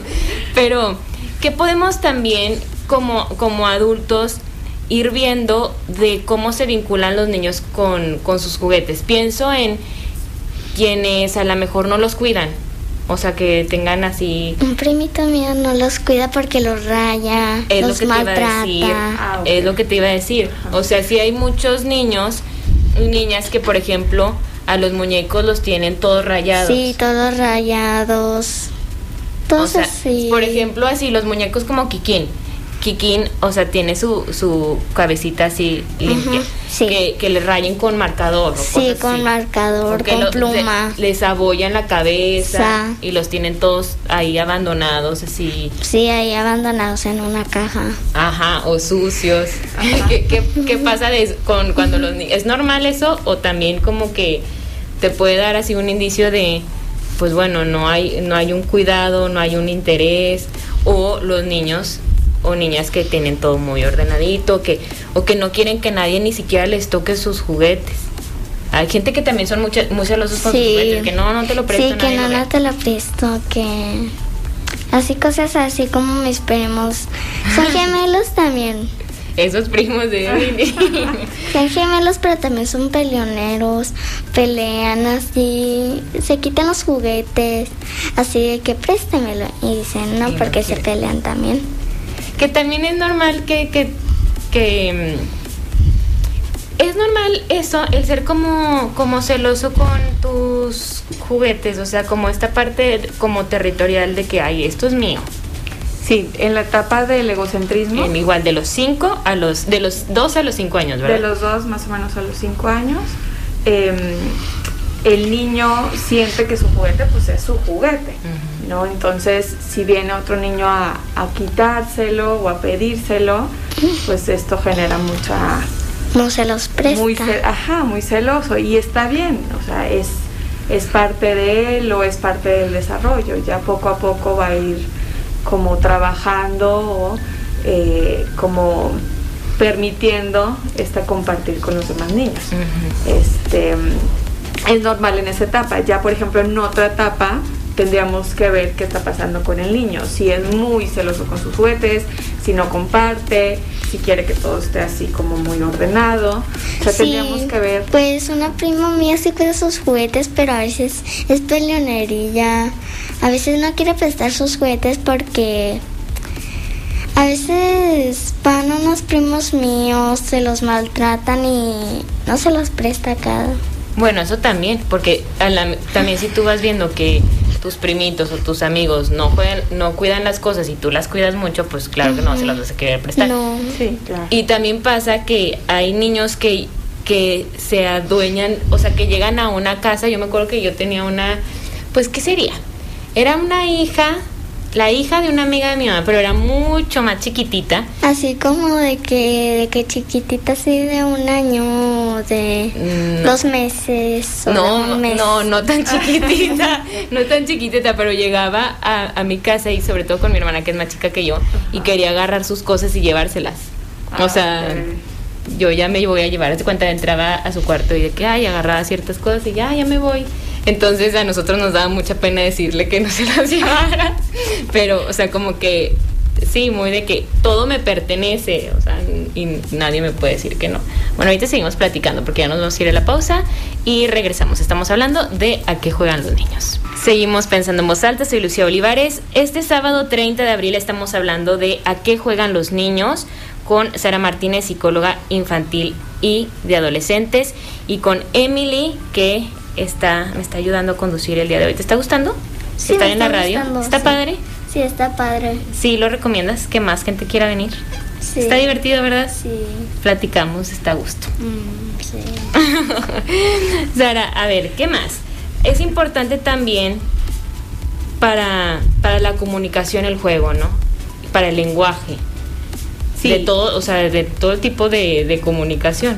Pero, 0.54 0.98
¿qué 1.40 1.50
podemos 1.50 2.00
también 2.00 2.58
como, 2.86 3.28
como 3.36 3.66
adultos 3.66 4.40
ir 4.88 5.10
viendo 5.10 5.74
de 5.88 6.22
cómo 6.24 6.52
se 6.52 6.66
vinculan 6.66 7.16
los 7.16 7.28
niños 7.28 7.62
con, 7.74 8.20
sus 8.38 8.58
juguetes. 8.58 9.02
Pienso 9.02 9.52
en 9.52 9.78
quienes 10.76 11.36
a 11.38 11.44
lo 11.44 11.56
mejor 11.56 11.88
no 11.88 11.96
los 11.96 12.14
cuidan, 12.14 12.50
o 13.08 13.16
sea, 13.16 13.34
que 13.34 13.66
tengan 13.68 14.04
así... 14.04 14.56
Un 14.60 14.76
primito 14.76 15.24
mío 15.24 15.54
no 15.54 15.72
los 15.72 15.98
cuida 15.98 16.30
porque 16.30 16.60
los 16.60 16.84
raya, 16.84 17.64
es 17.70 17.80
los 17.80 17.92
lo 17.92 17.98
que 17.98 18.06
maltrata. 18.06 18.62
Te 18.64 18.68
iba 18.68 18.86
a 18.86 18.92
decir, 18.92 19.16
ah, 19.18 19.42
Es 19.46 19.64
lo 19.64 19.74
que 19.74 19.84
te 19.84 19.94
iba 19.96 20.06
a 20.06 20.12
decir. 20.12 20.50
O 20.72 20.82
sea, 20.82 21.02
si 21.02 21.18
hay 21.18 21.32
muchos 21.32 21.84
niños 21.84 22.40
y 23.00 23.08
niñas 23.08 23.48
que, 23.48 23.58
por 23.58 23.76
ejemplo, 23.76 24.34
a 24.66 24.76
los 24.76 24.92
muñecos 24.92 25.44
los 25.44 25.62
tienen 25.62 25.96
todos 25.96 26.24
rayados. 26.24 26.68
Sí, 26.68 26.94
todos 26.98 27.38
rayados. 27.38 28.68
Todos 29.48 29.76
así. 29.76 30.26
Por 30.28 30.42
ejemplo, 30.42 30.86
así, 30.86 31.10
los 31.10 31.24
muñecos 31.24 31.64
como 31.64 31.88
Kikín 31.88 32.26
Kikín, 32.86 33.24
o 33.40 33.50
sea, 33.50 33.68
tiene 33.68 33.96
su, 33.96 34.32
su 34.32 34.78
cabecita 34.94 35.46
así 35.46 35.82
limpia. 35.98 36.40
que, 36.78 37.16
que, 37.18 37.30
le 37.30 37.40
rayen 37.40 37.74
con 37.74 37.98
marcador. 37.98 38.54
Sí, 38.56 38.94
con 39.00 39.24
marcador, 39.24 40.04
con 40.04 40.30
pluma. 40.30 40.94
les 40.96 41.24
abollan 41.24 41.72
la 41.72 41.88
cabeza 41.88 42.94
y 43.02 43.10
los 43.10 43.28
tienen 43.28 43.58
todos 43.58 43.96
ahí 44.08 44.38
abandonados, 44.38 45.24
así. 45.24 45.72
Sí, 45.80 46.08
ahí 46.10 46.32
abandonados 46.34 47.06
en 47.06 47.20
una 47.20 47.42
caja. 47.42 47.90
Ajá, 48.14 48.62
o 48.66 48.78
sucios. 48.78 49.50
¿Qué, 50.08 50.26
qué, 50.26 50.44
qué 50.64 50.78
pasa 50.78 51.10
con 51.44 51.72
cuando 51.72 51.98
los 51.98 52.14
niños? 52.14 52.34
¿Es 52.34 52.46
normal 52.46 52.86
eso 52.86 53.18
o 53.24 53.38
también 53.38 53.80
como 53.80 54.12
que 54.12 54.42
te 55.00 55.10
puede 55.10 55.34
dar 55.38 55.56
así 55.56 55.74
un 55.74 55.88
indicio 55.88 56.30
de 56.30 56.62
pues 57.18 57.32
bueno, 57.34 57.64
no 57.64 57.88
hay, 57.88 58.20
no 58.22 58.36
hay 58.36 58.52
un 58.52 58.62
cuidado, 58.62 59.28
no 59.28 59.40
hay 59.40 59.56
un 59.56 59.70
interés, 59.70 60.48
o 60.84 61.18
los 61.20 61.44
niños 61.44 62.00
o 62.46 62.54
niñas 62.54 62.90
que 62.90 63.04
tienen 63.04 63.36
todo 63.36 63.58
muy 63.58 63.84
ordenadito, 63.84 64.62
que, 64.62 64.80
o 65.14 65.24
que 65.24 65.34
no 65.34 65.50
quieren 65.50 65.80
que 65.80 65.90
nadie 65.90 66.20
ni 66.20 66.32
siquiera 66.32 66.66
les 66.66 66.88
toque 66.88 67.16
sus 67.16 67.40
juguetes. 67.40 67.96
Hay 68.70 68.88
gente 68.88 69.12
que 69.12 69.20
también 69.20 69.48
son 69.48 69.60
muy, 69.60 69.70
muy 69.90 70.06
celosos 70.06 70.40
con 70.40 70.52
sus 70.52 70.60
juguetes, 70.60 71.02
que 71.02 71.12
no, 71.12 71.32
no 71.34 71.44
te 71.44 71.54
lo 71.54 71.66
presto. 71.66 71.88
Sí, 71.88 71.98
que 71.98 72.16
no, 72.16 72.28
no 72.28 72.46
te 72.46 72.60
lo 72.60 72.72
presto, 72.72 73.40
que... 73.50 74.08
Así 74.92 75.16
cosas 75.16 75.56
así 75.56 75.86
como 75.86 76.22
mis 76.22 76.38
primos. 76.38 77.06
Son 77.54 77.66
gemelos 77.72 78.28
también. 78.34 78.88
Esos 79.36 79.68
primos 79.68 80.10
de 80.10 80.72
Son 81.52 81.68
gemelos, 81.68 82.18
pero 82.18 82.38
también 82.38 82.66
son 82.66 82.90
peleoneros. 82.90 83.92
Pelean 84.34 85.04
así, 85.06 86.02
se 86.22 86.38
quitan 86.38 86.68
los 86.68 86.84
juguetes, 86.84 87.68
así 88.14 88.48
de 88.48 88.60
que 88.60 88.74
préstemelo. 88.74 89.46
Y 89.62 89.78
dicen, 89.78 90.18
no, 90.18 90.30
porque 90.36 90.62
se 90.62 90.76
pelean 90.76 91.20
también 91.22 91.75
que 92.38 92.48
también 92.48 92.84
es 92.84 92.96
normal 92.96 93.44
que, 93.44 93.68
que, 93.70 93.90
que 94.50 95.16
mm, 95.18 96.82
es 96.82 96.96
normal 96.96 97.42
eso, 97.48 97.84
el 97.92 98.04
ser 98.04 98.24
como, 98.24 98.92
como 98.94 99.22
celoso 99.22 99.72
con 99.72 99.98
tus 100.20 101.04
juguetes, 101.20 101.78
o 101.78 101.86
sea, 101.86 102.04
como 102.04 102.28
esta 102.28 102.50
parte 102.50 103.10
como 103.18 103.46
territorial 103.46 104.14
de 104.14 104.26
que, 104.26 104.40
ay, 104.40 104.64
esto 104.64 104.86
es 104.86 104.92
mío. 104.92 105.20
Sí, 106.06 106.30
en 106.38 106.54
la 106.54 106.60
etapa 106.60 107.04
del 107.04 107.28
egocentrismo. 107.30 108.04
En 108.04 108.14
igual, 108.14 108.44
de 108.44 108.52
los 108.52 108.68
5 108.68 109.22
a 109.24 109.34
los, 109.34 109.66
de 109.66 109.80
los 109.80 110.14
2 110.14 110.36
a 110.36 110.42
los 110.42 110.54
5 110.54 110.78
años, 110.78 111.00
¿verdad? 111.00 111.16
De 111.16 111.22
los 111.22 111.40
2 111.40 111.66
más 111.66 111.86
o 111.86 111.90
menos 111.90 112.16
a 112.16 112.22
los 112.22 112.36
5 112.36 112.68
años. 112.68 113.02
Em, 113.64 113.96
el 115.02 115.30
niño 115.30 115.90
siente 115.96 116.46
que 116.46 116.56
su 116.56 116.68
juguete 116.68 117.06
pues 117.06 117.28
es 117.28 117.40
su 117.40 117.54
juguete. 117.58 118.14
¿No? 118.68 118.86
Entonces, 118.86 119.54
si 119.68 119.84
viene 119.84 120.12
otro 120.12 120.36
niño 120.36 120.66
a, 120.66 120.94
quitárselo 121.34 122.36
o 122.36 122.48
a 122.48 122.60
pedírselo, 122.60 123.46
pues 124.06 124.28
esto 124.28 124.58
genera 124.58 124.98
mucha... 124.98 125.60
No 126.14 126.30
se 126.30 126.44
los 126.46 126.68
presta. 126.68 127.02
Muy 127.02 127.18
ajá, 127.44 127.84
muy 127.84 128.00
celoso. 128.00 128.56
Y 128.56 128.76
está 128.76 129.08
bien, 129.08 129.40
o 129.60 129.64
sea, 129.64 129.88
es, 129.90 130.08
es 130.70 130.84
parte 130.84 131.34
de 131.34 131.78
él 131.78 131.92
o 131.92 132.02
es 132.02 132.16
parte 132.16 132.48
del 132.48 132.72
desarrollo. 132.72 133.36
Ya 133.44 133.58
poco 133.58 133.88
a 133.88 133.98
poco 133.98 134.36
va 134.36 134.48
a 134.48 134.56
ir 134.56 134.86
como 135.44 135.76
trabajando 135.76 136.78
o 136.78 137.18
eh, 137.64 138.24
como 138.36 138.92
permitiendo 139.58 140.56
este 140.76 141.00
compartir 141.00 141.60
con 141.60 141.74
los 141.74 141.88
demás 141.88 142.12
niños. 142.12 142.44
Este 143.06 143.74
es 144.68 144.82
normal 144.82 145.18
en 145.18 145.28
esa 145.28 145.44
etapa. 145.44 145.80
Ya 145.80 146.00
por 146.00 146.12
ejemplo 146.12 146.40
en 146.40 146.56
otra 146.58 146.86
etapa 146.86 147.40
tendríamos 147.76 148.34
que 148.34 148.50
ver 148.50 148.72
qué 148.72 148.84
está 148.84 149.04
pasando 149.04 149.44
con 149.44 149.60
el 149.60 149.72
niño, 149.72 150.06
si 150.06 150.30
es 150.30 150.54
muy 150.54 150.86
celoso 150.86 151.26
con 151.26 151.38
sus 151.38 151.54
juguetes, 151.54 152.04
si 152.42 152.52
no 152.54 152.68
comparte, 152.70 153.58
si 153.90 153.98
quiere 153.98 154.24
que 154.24 154.34
todo 154.34 154.58
esté 154.58 154.80
así 154.80 155.06
como 155.06 155.36
muy 155.36 155.60
ordenado. 155.62 156.42
O 156.80 156.82
sea, 156.82 156.92
tendríamos 156.92 157.42
que 157.42 157.58
ver. 157.60 157.82
Pues 157.90 158.30
una 158.30 158.52
prima 158.54 158.90
mía 158.90 159.16
sí 159.18 159.30
cuida 159.30 159.52
sus 159.52 159.78
juguetes, 159.78 160.28
pero 160.34 160.52
a 160.52 160.58
veces 160.58 161.02
es 161.28 161.40
peleonerilla. 161.42 162.72
A 163.20 163.30
veces 163.30 163.60
no 163.60 163.74
quiere 163.74 163.94
prestar 163.94 164.32
sus 164.32 164.56
juguetes 164.56 164.98
porque 164.98 165.80
A 167.16 167.24
veces 167.24 168.34
van 168.44 168.70
unos 168.70 169.00
primos 169.00 169.54
míos, 169.54 170.20
se 170.20 170.42
los 170.42 170.62
maltratan 170.62 171.46
y 171.46 172.04
no 172.26 172.36
se 172.36 172.50
los 172.50 172.68
presta 172.68 173.12
acá. 173.12 173.46
Bueno, 173.96 174.20
eso 174.20 174.36
también, 174.36 174.82
porque 174.90 175.24
también 175.94 176.18
si 176.18 176.28
tú 176.28 176.44
vas 176.44 176.60
viendo 176.60 176.92
que 176.92 177.22
tus 177.66 177.74
primitos 177.74 178.30
o 178.30 178.36
tus 178.36 178.62
amigos 178.62 179.10
no 179.10 179.28
juegan, 179.28 179.60
no 179.72 179.96
cuidan 179.96 180.22
las 180.22 180.38
cosas 180.38 180.68
y 180.68 180.76
tú 180.76 180.92
las 180.92 181.08
cuidas 181.08 181.34
mucho, 181.34 181.66
pues 181.66 181.88
claro 181.88 182.14
que 182.14 182.22
no 182.22 182.36
se 182.36 182.44
las 182.44 182.56
vas 182.56 182.70
a 182.70 182.76
querer 182.76 183.00
prestar. 183.00 183.28
No. 183.28 183.58
Sí, 183.76 183.98
claro. 184.06 184.28
Y 184.30 184.44
también 184.44 184.82
pasa 184.82 185.24
que 185.24 185.58
hay 185.66 185.92
niños 185.92 186.36
que, 186.36 186.68
que 187.04 187.44
se 187.58 187.88
adueñan, 187.88 188.54
o 188.70 188.78
sea, 188.78 188.94
que 188.94 189.08
llegan 189.08 189.40
a 189.40 189.48
una 189.48 189.80
casa. 189.80 190.06
Yo 190.06 190.20
me 190.20 190.26
acuerdo 190.26 190.46
que 190.46 190.62
yo 190.62 190.74
tenía 190.74 191.02
una, 191.02 191.40
pues, 191.92 192.08
¿qué 192.08 192.20
sería? 192.20 192.52
Era 193.16 193.34
una 193.34 193.66
hija 193.66 194.18
la 194.76 194.92
hija 194.92 195.22
de 195.22 195.30
una 195.30 195.44
amiga 195.44 195.70
de 195.70 195.76
mi 195.78 195.86
mamá, 195.86 196.02
pero 196.04 196.18
era 196.18 196.34
mucho 196.34 197.02
más 197.02 197.18
chiquitita. 197.20 197.84
Así 198.02 198.34
como 198.34 198.76
de 198.76 198.98
que, 198.98 199.56
de 199.60 199.68
que 199.68 199.86
chiquitita, 199.86 200.52
así 200.52 200.78
de 200.84 201.02
un 201.02 201.26
año, 201.28 202.22
de 202.28 202.70
Mm, 202.76 203.24
dos 203.26 203.44
meses. 203.46 204.42
O 204.46 204.50
de 204.50 204.54
No, 204.54 204.76
un 204.94 205.00
mes. 205.00 205.16
no, 205.16 205.42
no 205.44 205.62
tan 205.64 205.82
chiquitita, 205.84 206.84
no 207.10 207.20
tan 207.22 207.46
chiquitita, 207.46 207.96
pero 207.96 208.12
llegaba 208.12 208.76
a, 208.82 209.18
a 209.18 209.24
mi 209.24 209.38
casa 209.38 209.70
y 209.70 209.80
sobre 209.80 210.04
todo 210.04 210.18
con 210.18 210.30
mi 210.30 210.38
hermana 210.38 210.62
que 210.62 210.72
es 210.72 210.76
más 210.76 210.88
chica 210.88 211.08
que 211.10 211.24
yo 211.24 211.38
y 211.72 211.80
quería 211.80 212.10
agarrar 212.10 212.44
sus 212.44 212.62
cosas 212.62 212.94
y 212.96 213.00
llevárselas. 213.00 213.54
o 214.18 214.24
Ah, 214.24 214.28
sea, 214.28 214.68
ok. 214.70 215.58
yo 215.58 215.70
ya 215.70 215.88
me 215.88 216.06
voy 216.06 216.20
a 216.20 216.26
llevar, 216.28 216.54
de 216.54 216.62
cuenta 216.64 216.90
entraba 216.90 217.34
a 217.34 217.50
su 217.50 217.62
cuarto 217.64 217.96
y 217.96 218.02
de 218.02 218.10
que, 218.10 218.26
ay, 218.26 218.44
agarraba 218.44 218.84
ciertas 218.84 219.16
cosas 219.16 219.46
y 219.46 219.52
ya, 219.54 219.74
ya 219.74 219.86
me 219.86 219.96
voy. 219.98 220.26
Entonces 220.66 221.14
a 221.14 221.24
nosotros 221.24 221.58
nos 221.58 221.72
daba 221.72 221.88
mucha 221.88 222.16
pena 222.16 222.42
decirle 222.42 222.88
que 222.88 223.00
no 223.00 223.08
se 223.08 223.24
las 223.24 223.48
llevara, 223.50 224.16
pero, 224.72 225.06
o 225.08 225.12
sea, 225.12 225.30
como 225.30 225.58
que, 225.58 225.96
sí, 226.50 226.70
muy 226.70 226.90
de 226.90 227.04
que 227.04 227.24
todo 227.42 227.66
me 227.66 227.78
pertenece, 227.78 228.72
o 228.76 228.80
sea, 228.80 229.00
y 229.34 229.60
nadie 229.70 230.02
me 230.02 230.10
puede 230.10 230.34
decir 230.34 230.58
que 230.58 230.68
no. 230.68 230.80
Bueno, 231.16 231.30
ahorita 231.30 231.46
seguimos 231.46 231.76
platicando 231.76 232.24
porque 232.24 232.42
ya 232.42 232.48
nos 232.48 232.58
vamos 232.58 232.78
a 232.78 232.82
ir 232.82 232.88
a 232.88 232.92
la 232.92 233.04
pausa 233.04 233.44
y 233.84 234.08
regresamos. 234.08 234.60
Estamos 234.60 234.90
hablando 234.90 235.24
de 235.28 235.62
a 235.66 235.76
qué 235.76 235.92
juegan 235.92 236.24
los 236.24 236.32
niños. 236.32 236.80
Seguimos 237.02 237.46
pensando 237.46 237.82
en 237.82 237.88
voz 237.88 238.02
alta, 238.02 238.24
soy 238.24 238.40
Lucía 238.40 238.66
Olivares. 238.66 239.22
Este 239.34 239.62
sábado 239.62 240.08
30 240.08 240.42
de 240.42 240.50
abril 240.50 240.74
estamos 240.74 241.14
hablando 241.14 241.58
de 241.58 241.80
a 241.84 241.94
qué 241.94 242.18
juegan 242.18 242.52
los 242.52 242.72
niños 242.72 243.26
con 243.64 243.96
Sara 243.98 244.18
Martínez, 244.18 244.64
psicóloga 244.64 245.18
infantil 245.28 245.94
y 246.20 246.48
de 246.64 246.76
adolescentes, 246.76 247.54
y 247.86 247.98
con 247.98 248.22
Emily, 248.32 248.94
que 249.12 249.46
está, 249.76 250.32
me 250.34 250.42
está 250.42 250.58
ayudando 250.58 250.92
a 250.92 250.96
conducir 250.96 251.38
el 251.38 251.48
día 251.48 251.58
de 251.58 251.66
hoy. 251.66 251.74
¿Te 251.74 251.82
está 251.82 251.94
gustando? 251.96 252.36
Sí, 252.76 252.92
¿Estar 252.92 253.08
me 253.08 253.12
en 253.14 253.18
la 253.18 253.26
está 253.26 253.38
radio? 253.38 253.58
gustando, 253.58 253.80
¿Está 253.80 253.98
sí. 253.98 254.04
padre? 254.04 254.36
Sí, 254.72 254.80
está 254.82 255.16
padre. 255.16 255.58
Sí, 255.78 255.96
lo 255.96 256.08
recomiendas, 256.08 256.66
que 256.66 256.80
más 256.80 257.02
gente 257.04 257.24
quiera 257.26 257.46
venir. 257.46 257.70
Sí. 258.20 258.40
Está 258.40 258.56
divertido, 258.56 259.02
¿verdad? 259.02 259.30
Sí. 259.32 259.50
Platicamos, 260.02 260.70
está 260.70 260.90
a 260.92 260.94
gusto. 260.94 261.28
Mm, 261.38 262.02
sí. 262.02 262.18
Sara, 263.96 264.28
a 264.28 264.46
ver, 264.46 264.72
¿qué 264.72 264.86
más? 264.86 265.18
Es 265.64 265.80
importante 265.80 266.38
también 266.38 266.98
para, 268.20 268.80
para 269.02 269.18
la 269.20 269.32
comunicación 269.32 270.04
el 270.04 270.16
juego, 270.16 270.52
¿no? 270.54 270.68
Para 271.32 271.48
el 271.48 271.56
lenguaje. 271.56 272.16
Sí. 273.20 273.30
De 273.30 273.38
todo, 273.40 273.76
o 273.76 273.80
sea, 273.80 273.96
de 273.96 274.24
todo 274.24 274.58
tipo 274.58 274.88
de, 274.88 275.24
de 275.24 275.40
comunicación. 275.40 276.16